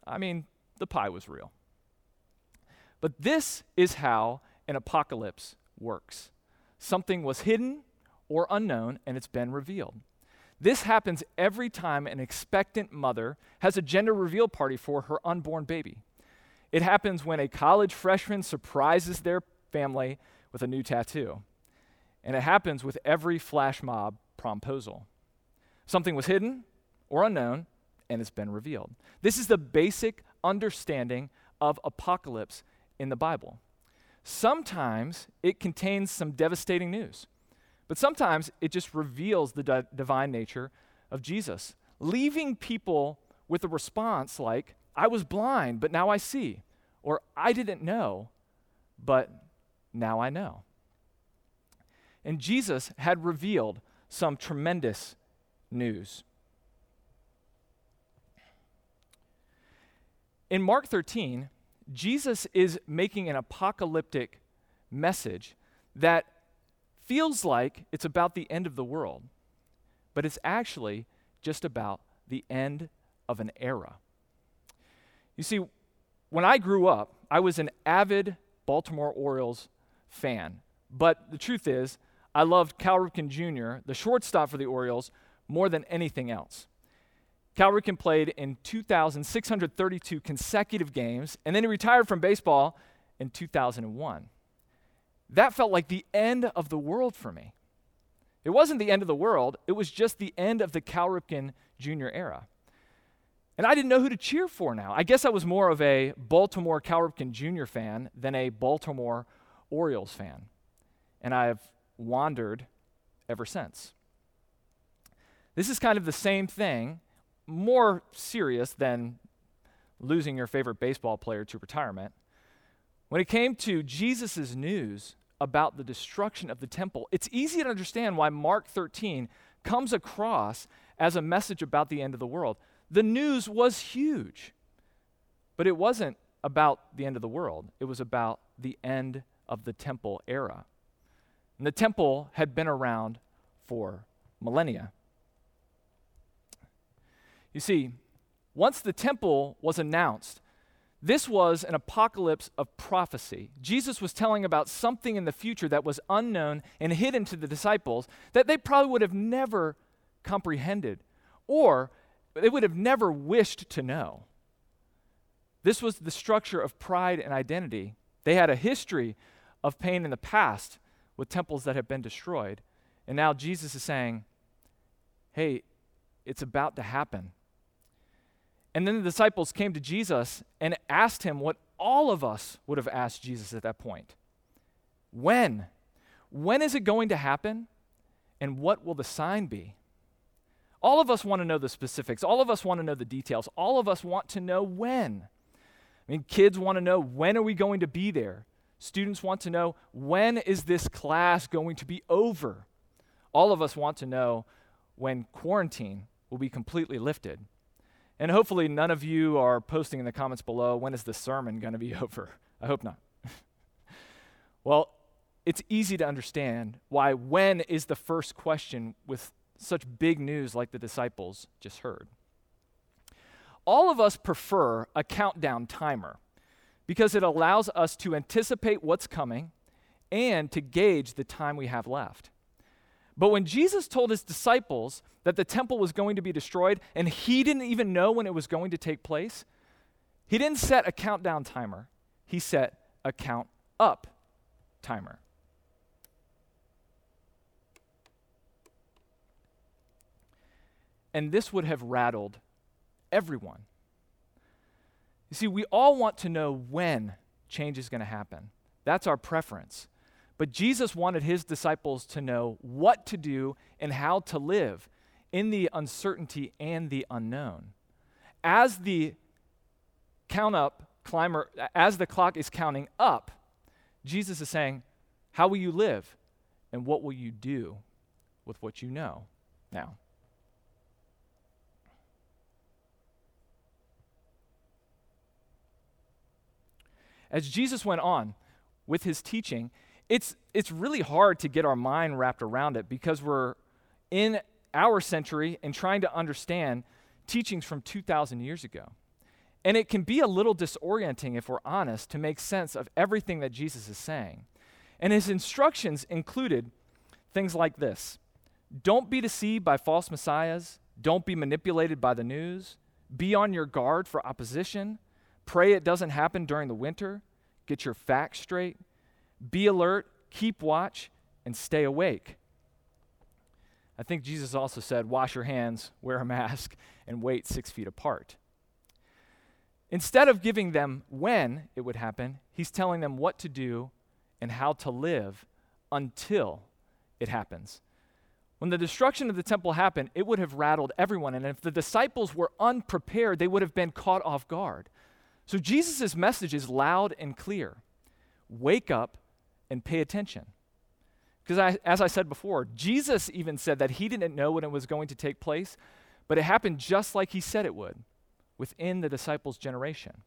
I 0.06 0.18
mean, 0.18 0.46
the 0.78 0.86
pie 0.86 1.08
was 1.08 1.28
real. 1.28 1.52
But 3.00 3.20
this 3.20 3.62
is 3.76 3.94
how 3.94 4.40
an 4.66 4.76
apocalypse 4.76 5.56
works 5.78 6.30
something 6.78 7.22
was 7.22 7.40
hidden 7.40 7.82
or 8.28 8.46
unknown, 8.50 8.98
and 9.06 9.16
it's 9.16 9.26
been 9.26 9.50
revealed. 9.50 9.94
This 10.60 10.82
happens 10.82 11.22
every 11.36 11.68
time 11.68 12.06
an 12.06 12.20
expectant 12.20 12.92
mother 12.92 13.36
has 13.60 13.76
a 13.76 13.82
gender 13.82 14.14
reveal 14.14 14.48
party 14.48 14.76
for 14.76 15.02
her 15.02 15.18
unborn 15.24 15.64
baby. 15.64 15.98
It 16.72 16.82
happens 16.82 17.24
when 17.24 17.40
a 17.40 17.48
college 17.48 17.94
freshman 17.94 18.42
surprises 18.42 19.20
their 19.20 19.42
family 19.70 20.18
with 20.52 20.62
a 20.62 20.66
new 20.66 20.82
tattoo. 20.82 21.42
And 22.24 22.34
it 22.34 22.42
happens 22.42 22.82
with 22.82 22.98
every 23.04 23.38
flash 23.38 23.82
mob 23.82 24.16
promposal. 24.38 25.02
Something 25.86 26.14
was 26.14 26.26
hidden 26.26 26.64
or 27.08 27.22
unknown, 27.22 27.66
and 28.10 28.20
it's 28.20 28.30
been 28.30 28.50
revealed. 28.50 28.90
This 29.22 29.38
is 29.38 29.46
the 29.46 29.58
basic 29.58 30.24
understanding 30.42 31.30
of 31.60 31.80
apocalypse 31.84 32.62
in 32.98 33.08
the 33.08 33.16
Bible. 33.16 33.58
Sometimes 34.24 35.28
it 35.42 35.60
contains 35.60 36.10
some 36.10 36.32
devastating 36.32 36.90
news, 36.90 37.26
but 37.86 37.96
sometimes 37.96 38.50
it 38.60 38.72
just 38.72 38.92
reveals 38.92 39.52
the 39.52 39.62
di- 39.62 39.84
divine 39.94 40.32
nature 40.32 40.72
of 41.10 41.22
Jesus, 41.22 41.76
leaving 42.00 42.56
people 42.56 43.20
with 43.46 43.62
a 43.62 43.68
response 43.68 44.40
like, 44.40 44.74
I 44.96 45.06
was 45.08 45.24
blind, 45.24 45.80
but 45.80 45.92
now 45.92 46.08
I 46.08 46.16
see, 46.16 46.62
or 47.02 47.20
I 47.36 47.52
didn't 47.52 47.82
know, 47.82 48.30
but 49.02 49.30
now 49.92 50.20
I 50.20 50.30
know. 50.30 50.62
And 52.24 52.38
Jesus 52.38 52.90
had 52.98 53.24
revealed 53.24 53.80
some 54.08 54.36
tremendous 54.36 55.14
news. 55.70 56.24
In 60.48 60.62
Mark 60.62 60.86
13, 60.86 61.50
Jesus 61.92 62.46
is 62.54 62.80
making 62.86 63.28
an 63.28 63.36
apocalyptic 63.36 64.40
message 64.90 65.56
that 65.94 66.24
feels 67.04 67.44
like 67.44 67.84
it's 67.92 68.04
about 68.04 68.34
the 68.34 68.50
end 68.50 68.66
of 68.66 68.76
the 68.76 68.84
world, 68.84 69.22
but 70.14 70.24
it's 70.24 70.38
actually 70.42 71.06
just 71.42 71.64
about 71.64 72.00
the 72.28 72.44
end 72.50 72.88
of 73.28 73.38
an 73.40 73.52
era. 73.60 73.96
You 75.36 75.44
see, 75.44 75.60
when 76.30 76.44
I 76.44 76.58
grew 76.58 76.86
up, 76.86 77.14
I 77.30 77.40
was 77.40 77.58
an 77.58 77.70
avid 77.84 78.36
Baltimore 78.64 79.12
Orioles 79.12 79.68
fan. 80.08 80.60
But 80.90 81.30
the 81.30 81.38
truth 81.38 81.68
is, 81.68 81.98
I 82.34 82.42
loved 82.42 82.78
Cal 82.78 82.98
Ripken 82.98 83.28
Jr., 83.28 83.82
the 83.86 83.94
shortstop 83.94 84.50
for 84.50 84.56
the 84.56 84.66
Orioles, 84.66 85.10
more 85.48 85.68
than 85.68 85.84
anything 85.84 86.30
else. 86.30 86.66
Cal 87.54 87.72
Ripken 87.72 87.98
played 87.98 88.28
in 88.36 88.58
2,632 88.62 90.20
consecutive 90.20 90.92
games, 90.92 91.38
and 91.44 91.56
then 91.56 91.62
he 91.62 91.68
retired 91.68 92.06
from 92.06 92.20
baseball 92.20 92.78
in 93.18 93.30
2001. 93.30 94.28
That 95.30 95.54
felt 95.54 95.72
like 95.72 95.88
the 95.88 96.04
end 96.12 96.44
of 96.54 96.68
the 96.68 96.78
world 96.78 97.16
for 97.16 97.32
me. 97.32 97.52
It 98.44 98.50
wasn't 98.50 98.78
the 98.78 98.90
end 98.90 99.02
of 99.02 99.08
the 99.08 99.14
world, 99.14 99.56
it 99.66 99.72
was 99.72 99.90
just 99.90 100.18
the 100.18 100.34
end 100.36 100.60
of 100.60 100.72
the 100.72 100.80
Cal 100.80 101.08
Ripken 101.08 101.52
Jr. 101.78 102.08
era. 102.12 102.46
And 103.58 103.66
I 103.66 103.74
didn't 103.74 103.88
know 103.88 104.00
who 104.00 104.08
to 104.08 104.16
cheer 104.16 104.48
for 104.48 104.74
now. 104.74 104.92
I 104.94 105.02
guess 105.02 105.24
I 105.24 105.30
was 105.30 105.46
more 105.46 105.70
of 105.70 105.80
a 105.80 106.12
Baltimore 106.16 106.80
Cal 106.80 107.00
Ripken 107.00 107.32
Jr. 107.32 107.64
fan 107.64 108.10
than 108.14 108.34
a 108.34 108.50
Baltimore 108.50 109.26
Orioles 109.70 110.12
fan. 110.12 110.46
And 111.22 111.34
I've 111.34 111.60
wandered 111.96 112.66
ever 113.28 113.46
since. 113.46 113.94
This 115.54 115.70
is 115.70 115.78
kind 115.78 115.96
of 115.96 116.04
the 116.04 116.12
same 116.12 116.46
thing 116.46 117.00
more 117.46 118.02
serious 118.12 118.74
than 118.74 119.18
losing 120.00 120.36
your 120.36 120.46
favorite 120.46 120.78
baseball 120.78 121.16
player 121.16 121.44
to 121.46 121.58
retirement. 121.58 122.12
When 123.08 123.20
it 123.20 123.28
came 123.28 123.54
to 123.56 123.82
Jesus' 123.82 124.54
news 124.54 125.16
about 125.40 125.76
the 125.76 125.84
destruction 125.84 126.50
of 126.50 126.60
the 126.60 126.66
temple, 126.66 127.08
it's 127.10 127.28
easy 127.32 127.62
to 127.62 127.68
understand 127.68 128.16
why 128.16 128.28
Mark 128.28 128.66
13 128.66 129.28
comes 129.62 129.92
across 129.92 130.66
as 130.98 131.16
a 131.16 131.22
message 131.22 131.62
about 131.62 131.88
the 131.88 132.02
end 132.02 132.14
of 132.14 132.20
the 132.20 132.26
world. 132.26 132.56
The 132.90 133.02
news 133.02 133.48
was 133.48 133.80
huge, 133.80 134.52
but 135.56 135.66
it 135.66 135.76
wasn't 135.76 136.16
about 136.44 136.96
the 136.96 137.04
end 137.04 137.16
of 137.16 137.22
the 137.22 137.28
world, 137.28 137.70
it 137.80 137.84
was 137.84 138.00
about 138.00 138.40
the 138.58 138.78
end 138.84 139.22
of 139.48 139.64
the 139.64 139.72
temple 139.72 140.20
era. 140.28 140.64
And 141.58 141.66
the 141.66 141.72
temple 141.72 142.30
had 142.32 142.54
been 142.54 142.68
around 142.68 143.18
for 143.66 144.04
millennia. 144.40 144.92
You 147.52 147.60
see, 147.60 147.90
once 148.54 148.80
the 148.80 148.92
temple 148.92 149.56
was 149.60 149.78
announced, 149.78 150.40
this 151.02 151.28
was 151.28 151.62
an 151.62 151.74
apocalypse 151.74 152.50
of 152.58 152.74
prophecy. 152.76 153.50
Jesus 153.60 154.00
was 154.00 154.12
telling 154.12 154.44
about 154.44 154.68
something 154.68 155.16
in 155.16 155.24
the 155.24 155.32
future 155.32 155.68
that 155.68 155.84
was 155.84 156.00
unknown 156.08 156.62
and 156.80 156.92
hidden 156.92 157.24
to 157.26 157.36
the 157.36 157.46
disciples 157.46 158.08
that 158.32 158.46
they 158.46 158.56
probably 158.56 158.90
would 158.90 159.02
have 159.02 159.12
never 159.12 159.76
comprehended 160.22 161.00
or 161.46 161.90
they 162.42 162.48
would 162.48 162.62
have 162.62 162.76
never 162.76 163.10
wished 163.10 163.68
to 163.70 163.82
know. 163.82 164.24
This 165.62 165.82
was 165.82 165.98
the 165.98 166.10
structure 166.10 166.60
of 166.60 166.78
pride 166.78 167.18
and 167.18 167.32
identity. 167.32 167.94
They 168.24 168.34
had 168.34 168.50
a 168.50 168.56
history 168.56 169.16
of 169.64 169.78
pain 169.78 170.04
in 170.04 170.10
the 170.10 170.16
past 170.16 170.78
with 171.16 171.28
temples 171.28 171.64
that 171.64 171.76
have 171.76 171.88
been 171.88 172.02
destroyed. 172.02 172.60
And 173.06 173.16
now 173.16 173.32
Jesus 173.32 173.74
is 173.74 173.82
saying, 173.82 174.24
hey, 175.32 175.62
it's 176.24 176.42
about 176.42 176.76
to 176.76 176.82
happen. 176.82 177.32
And 178.74 178.86
then 178.86 178.96
the 178.96 179.02
disciples 179.02 179.52
came 179.52 179.72
to 179.72 179.80
Jesus 179.80 180.42
and 180.60 180.76
asked 180.88 181.22
him 181.22 181.40
what 181.40 181.56
all 181.78 182.10
of 182.10 182.22
us 182.22 182.58
would 182.66 182.78
have 182.78 182.88
asked 182.88 183.22
Jesus 183.22 183.52
at 183.52 183.62
that 183.62 183.78
point 183.78 184.14
When? 185.10 185.66
When 186.30 186.60
is 186.60 186.74
it 186.74 186.80
going 186.84 187.08
to 187.08 187.16
happen? 187.16 187.68
And 188.40 188.58
what 188.58 188.84
will 188.84 188.94
the 188.94 189.04
sign 189.04 189.46
be? 189.46 189.76
All 190.86 191.00
of 191.00 191.10
us 191.10 191.24
want 191.24 191.40
to 191.40 191.44
know 191.44 191.58
the 191.58 191.68
specifics. 191.68 192.22
All 192.22 192.40
of 192.40 192.48
us 192.48 192.64
want 192.64 192.78
to 192.78 192.84
know 192.84 192.94
the 192.94 193.04
details. 193.04 193.48
All 193.56 193.80
of 193.80 193.88
us 193.88 194.04
want 194.04 194.28
to 194.28 194.40
know 194.40 194.62
when. 194.62 195.26
I 196.08 196.12
mean, 196.12 196.24
kids 196.28 196.60
want 196.60 196.76
to 196.76 196.80
know 196.80 197.00
when 197.00 197.36
are 197.36 197.42
we 197.42 197.54
going 197.54 197.80
to 197.80 197.88
be 197.88 198.12
there? 198.12 198.46
Students 198.78 199.20
want 199.20 199.40
to 199.40 199.50
know 199.50 199.74
when 199.90 200.38
is 200.38 200.62
this 200.62 200.86
class 200.86 201.48
going 201.48 201.74
to 201.74 201.84
be 201.84 202.04
over? 202.08 202.68
All 203.32 203.50
of 203.50 203.60
us 203.60 203.74
want 203.74 203.96
to 203.96 204.06
know 204.06 204.44
when 204.94 205.26
quarantine 205.32 206.06
will 206.30 206.38
be 206.38 206.48
completely 206.48 207.00
lifted. 207.00 207.40
And 208.20 208.30
hopefully, 208.30 208.68
none 208.68 208.92
of 208.92 209.02
you 209.02 209.38
are 209.38 209.60
posting 209.60 209.98
in 209.98 210.06
the 210.06 210.12
comments 210.12 210.40
below, 210.40 210.76
when 210.76 210.94
is 210.94 211.02
the 211.02 211.12
sermon 211.12 211.58
going 211.58 211.72
to 211.72 211.80
be 211.80 211.94
over? 212.00 212.36
I 212.62 212.68
hope 212.68 212.84
not. 212.84 212.98
well, 214.62 214.90
it's 215.44 215.64
easy 215.68 215.96
to 215.96 216.06
understand 216.06 216.78
why 216.90 217.12
when 217.12 217.62
is 217.62 217.86
the 217.86 217.96
first 217.96 218.36
question 218.36 218.94
with 219.04 219.32
such 219.58 219.82
big 219.98 220.18
news 220.18 220.54
like 220.54 220.70
the 220.70 220.78
disciples 220.78 221.46
just 221.60 221.80
heard. 221.80 222.08
All 223.64 223.90
of 223.90 224.00
us 224.00 224.16
prefer 224.16 224.86
a 224.94 225.02
countdown 225.02 225.66
timer 225.66 226.18
because 226.86 227.14
it 227.14 227.22
allows 227.22 227.68
us 227.74 227.96
to 227.96 228.14
anticipate 228.14 228.84
what's 228.84 229.06
coming 229.06 229.50
and 230.12 230.50
to 230.52 230.60
gauge 230.60 231.14
the 231.14 231.24
time 231.24 231.56
we 231.56 231.66
have 231.66 231.86
left. 231.86 232.30
But 233.16 233.30
when 233.30 233.44
Jesus 233.44 233.88
told 233.88 234.10
his 234.10 234.22
disciples 234.22 235.02
that 235.24 235.36
the 235.36 235.44
temple 235.44 235.78
was 235.78 235.92
going 235.92 236.16
to 236.16 236.22
be 236.22 236.32
destroyed 236.32 236.80
and 236.94 237.08
he 237.08 237.42
didn't 237.42 237.62
even 237.62 237.92
know 237.92 238.12
when 238.12 238.26
it 238.26 238.34
was 238.34 238.46
going 238.46 238.70
to 238.70 238.78
take 238.78 239.02
place, 239.02 239.44
he 240.26 240.38
didn't 240.38 240.58
set 240.58 240.86
a 240.86 240.92
countdown 240.92 241.42
timer. 241.42 241.88
He 242.26 242.38
set 242.38 242.78
a 243.04 243.12
count 243.12 243.48
up 243.80 244.06
timer. 244.82 245.18
And 251.16 251.32
this 251.32 251.50
would 251.50 251.64
have 251.64 251.80
rattled 251.80 252.40
everyone. 253.10 253.62
You 255.30 255.34
see, 255.34 255.46
we 255.46 255.64
all 255.72 255.96
want 255.96 256.18
to 256.18 256.28
know 256.28 256.52
when 256.52 257.14
change 257.48 257.78
is 257.78 257.88
going 257.88 258.00
to 258.00 258.04
happen. 258.04 258.50
That's 258.84 259.06
our 259.06 259.16
preference. 259.16 259.88
But 260.36 260.52
Jesus 260.52 260.94
wanted 260.94 261.22
his 261.22 261.42
disciples 261.42 262.04
to 262.08 262.20
know 262.20 262.58
what 262.60 263.06
to 263.06 263.16
do 263.16 263.56
and 263.80 263.94
how 263.94 264.20
to 264.20 264.38
live 264.38 264.90
in 265.32 265.48
the 265.48 265.70
uncertainty 265.72 266.52
and 266.60 266.90
the 266.90 267.06
unknown. 267.10 267.68
As 268.44 268.76
the 268.76 269.14
count 270.28 270.54
up 270.54 270.82
climber, 271.02 271.48
as 271.74 271.96
the 271.96 272.06
clock 272.06 272.36
is 272.36 272.50
counting 272.50 272.88
up, 272.98 273.30
Jesus 274.04 274.42
is 274.42 274.50
saying, 274.50 274.82
How 275.30 275.48
will 275.48 275.56
you 275.56 275.72
live? 275.72 276.14
And 276.74 276.84
what 276.84 277.02
will 277.02 277.14
you 277.14 277.30
do 277.30 277.78
with 278.44 278.60
what 278.60 278.82
you 278.82 278.90
know 278.90 279.24
now? 279.72 279.94
As 287.30 287.48
Jesus 287.48 287.84
went 287.84 288.00
on 288.00 288.34
with 288.86 289.02
his 289.02 289.22
teaching, 289.22 289.70
it's, 290.08 290.36
it's 290.54 290.70
really 290.70 291.00
hard 291.00 291.38
to 291.40 291.48
get 291.48 291.64
our 291.64 291.76
mind 291.76 292.18
wrapped 292.18 292.42
around 292.42 292.76
it 292.76 292.88
because 292.88 293.22
we're 293.22 293.54
in 294.10 294.40
our 294.72 295.00
century 295.00 295.58
and 295.62 295.74
trying 295.74 296.00
to 296.02 296.14
understand 296.14 296.84
teachings 297.26 297.64
from 297.64 297.80
2,000 297.80 298.40
years 298.40 298.62
ago. 298.62 298.92
And 299.64 299.76
it 299.76 299.88
can 299.88 300.02
be 300.02 300.20
a 300.20 300.28
little 300.28 300.54
disorienting, 300.54 301.36
if 301.36 301.48
we're 301.48 301.58
honest, 301.64 302.10
to 302.10 302.18
make 302.18 302.38
sense 302.38 302.76
of 302.76 302.88
everything 302.96 303.40
that 303.40 303.50
Jesus 303.50 303.88
is 303.88 303.98
saying. 303.98 304.44
And 305.00 305.12
his 305.12 305.28
instructions 305.28 306.04
included 306.04 306.70
things 307.34 307.54
like 307.54 307.76
this 307.76 308.18
Don't 308.82 309.10
be 309.10 309.20
deceived 309.20 309.64
by 309.64 309.76
false 309.76 310.10
messiahs, 310.10 310.78
don't 311.00 311.26
be 311.26 311.34
manipulated 311.34 312.00
by 312.00 312.14
the 312.14 312.22
news, 312.22 312.76
be 313.14 313.34
on 313.34 313.52
your 313.52 313.66
guard 313.66 314.06
for 314.06 314.24
opposition, 314.24 314.98
pray 315.46 315.72
it 315.72 315.84
doesn't 315.84 316.10
happen 316.10 316.44
during 316.44 316.68
the 316.68 316.74
winter, 316.74 317.22
get 317.66 317.84
your 317.84 317.94
facts 317.94 318.40
straight, 318.40 318.76
be 319.50 319.66
alert, 319.66 320.06
keep 320.30 320.62
watch, 320.62 321.10
and 321.44 321.56
stay 321.56 321.84
awake. 321.84 322.36
I 323.98 324.02
think 324.02 324.22
Jesus 324.22 324.54
also 324.54 324.80
said, 324.80 325.08
Wash 325.08 325.34
your 325.34 325.44
hands, 325.44 325.90
wear 326.02 326.18
a 326.18 326.24
mask, 326.24 326.76
and 327.06 327.22
wait 327.22 327.46
six 327.46 327.70
feet 327.70 327.86
apart. 327.86 328.36
Instead 329.90 330.28
of 330.28 330.42
giving 330.42 330.72
them 330.72 331.04
when 331.08 331.68
it 331.76 331.82
would 331.82 331.96
happen, 331.96 332.38
he's 332.52 332.70
telling 332.70 333.00
them 333.00 333.16
what 333.16 333.38
to 333.38 333.48
do 333.48 333.90
and 334.40 334.52
how 334.52 334.72
to 334.72 334.90
live 334.90 335.46
until 335.92 336.62
it 337.20 337.28
happens. 337.28 337.80
When 338.58 338.70
the 338.70 338.78
destruction 338.78 339.30
of 339.30 339.36
the 339.36 339.42
temple 339.42 339.74
happened, 339.74 340.10
it 340.14 340.26
would 340.26 340.38
have 340.38 340.54
rattled 340.54 340.92
everyone. 340.98 341.34
And 341.34 341.46
if 341.46 341.60
the 341.60 341.70
disciples 341.70 342.34
were 342.34 342.50
unprepared, 342.58 343.38
they 343.38 343.46
would 343.46 343.62
have 343.62 343.74
been 343.74 343.92
caught 343.92 344.22
off 344.24 344.48
guard. 344.48 344.88
So 345.46 345.58
Jesus' 345.58 346.16
message 346.16 346.52
is 346.52 346.68
loud 346.68 347.14
and 347.18 347.36
clear 347.36 347.78
wake 348.48 348.90
up 348.90 349.16
and 349.70 349.84
pay 349.84 350.00
attention. 350.00 350.46
Because 351.42 351.76
as 351.84 352.00
I 352.00 352.08
said 352.08 352.28
before, 352.28 352.64
Jesus 352.64 353.30
even 353.32 353.56
said 353.56 353.78
that 353.78 353.92
he 353.92 354.08
didn't 354.08 354.34
know 354.34 354.50
when 354.50 354.64
it 354.64 354.70
was 354.70 354.86
going 354.86 355.08
to 355.08 355.14
take 355.14 355.40
place, 355.40 355.76
but 356.28 356.38
it 356.38 356.42
happened 356.42 356.78
just 356.78 357.14
like 357.14 357.30
he 357.30 357.40
said 357.40 357.66
it 357.66 357.74
would 357.74 358.02
within 358.58 359.00
the 359.00 359.08
disciples' 359.08 359.58
generation. 359.58 360.22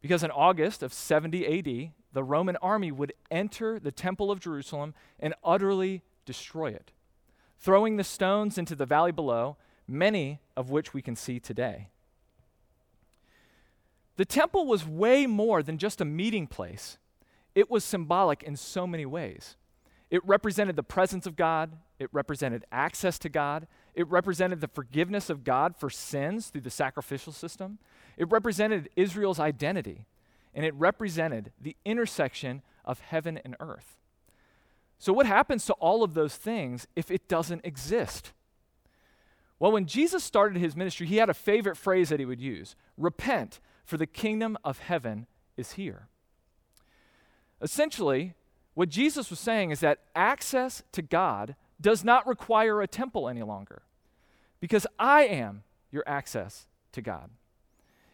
Because 0.00 0.22
in 0.22 0.30
August 0.30 0.82
of 0.82 0.92
70 0.92 1.58
AD, 1.58 1.92
the 2.12 2.22
Roman 2.22 2.56
army 2.56 2.92
would 2.92 3.12
enter 3.30 3.80
the 3.80 3.90
temple 3.90 4.30
of 4.30 4.38
Jerusalem 4.38 4.94
and 5.18 5.34
utterly 5.42 6.02
destroy 6.24 6.70
it, 6.70 6.92
throwing 7.58 7.96
the 7.96 8.04
stones 8.04 8.58
into 8.58 8.76
the 8.76 8.86
valley 8.86 9.12
below, 9.12 9.56
many 9.88 10.40
of 10.56 10.70
which 10.70 10.94
we 10.94 11.02
can 11.02 11.16
see 11.16 11.40
today. 11.40 11.88
The 14.16 14.24
temple 14.24 14.66
was 14.66 14.86
way 14.86 15.26
more 15.26 15.62
than 15.62 15.78
just 15.78 16.00
a 16.00 16.04
meeting 16.04 16.46
place, 16.46 16.98
it 17.54 17.70
was 17.70 17.84
symbolic 17.84 18.42
in 18.42 18.56
so 18.56 18.86
many 18.86 19.06
ways. 19.06 19.56
It 20.10 20.24
represented 20.24 20.76
the 20.76 20.84
presence 20.84 21.26
of 21.26 21.36
God, 21.36 21.72
it 21.98 22.08
represented 22.12 22.64
access 22.70 23.18
to 23.20 23.28
God, 23.28 23.66
it 23.94 24.06
represented 24.08 24.60
the 24.60 24.68
forgiveness 24.68 25.30
of 25.30 25.42
God 25.42 25.74
for 25.76 25.90
sins 25.90 26.48
through 26.48 26.60
the 26.60 26.70
sacrificial 26.70 27.32
system, 27.32 27.78
it 28.16 28.30
represented 28.30 28.88
Israel's 28.94 29.40
identity, 29.40 30.06
and 30.54 30.64
it 30.64 30.74
represented 30.74 31.52
the 31.60 31.76
intersection 31.84 32.62
of 32.84 33.00
heaven 33.00 33.38
and 33.44 33.56
earth. 33.58 33.96
So, 34.98 35.12
what 35.12 35.26
happens 35.26 35.66
to 35.66 35.74
all 35.74 36.02
of 36.02 36.14
those 36.14 36.36
things 36.36 36.86
if 36.96 37.10
it 37.10 37.28
doesn't 37.28 37.64
exist? 37.64 38.32
Well, 39.58 39.72
when 39.72 39.86
Jesus 39.86 40.22
started 40.22 40.58
his 40.58 40.76
ministry, 40.76 41.06
he 41.06 41.16
had 41.16 41.30
a 41.30 41.34
favorite 41.34 41.76
phrase 41.76 42.10
that 42.10 42.20
he 42.20 42.26
would 42.26 42.40
use 42.40 42.76
repent, 42.96 43.60
for 43.86 43.96
the 43.96 44.06
kingdom 44.06 44.58
of 44.64 44.80
heaven 44.80 45.26
is 45.56 45.72
here. 45.72 46.08
Essentially, 47.62 48.34
what 48.74 48.90
Jesus 48.90 49.30
was 49.30 49.40
saying 49.40 49.70
is 49.70 49.80
that 49.80 50.00
access 50.14 50.82
to 50.92 51.00
God 51.00 51.54
does 51.80 52.04
not 52.04 52.26
require 52.26 52.82
a 52.82 52.86
temple 52.86 53.28
any 53.28 53.42
longer 53.42 53.82
because 54.60 54.86
I 54.98 55.22
am 55.24 55.62
your 55.90 56.04
access 56.06 56.66
to 56.92 57.00
God. 57.00 57.30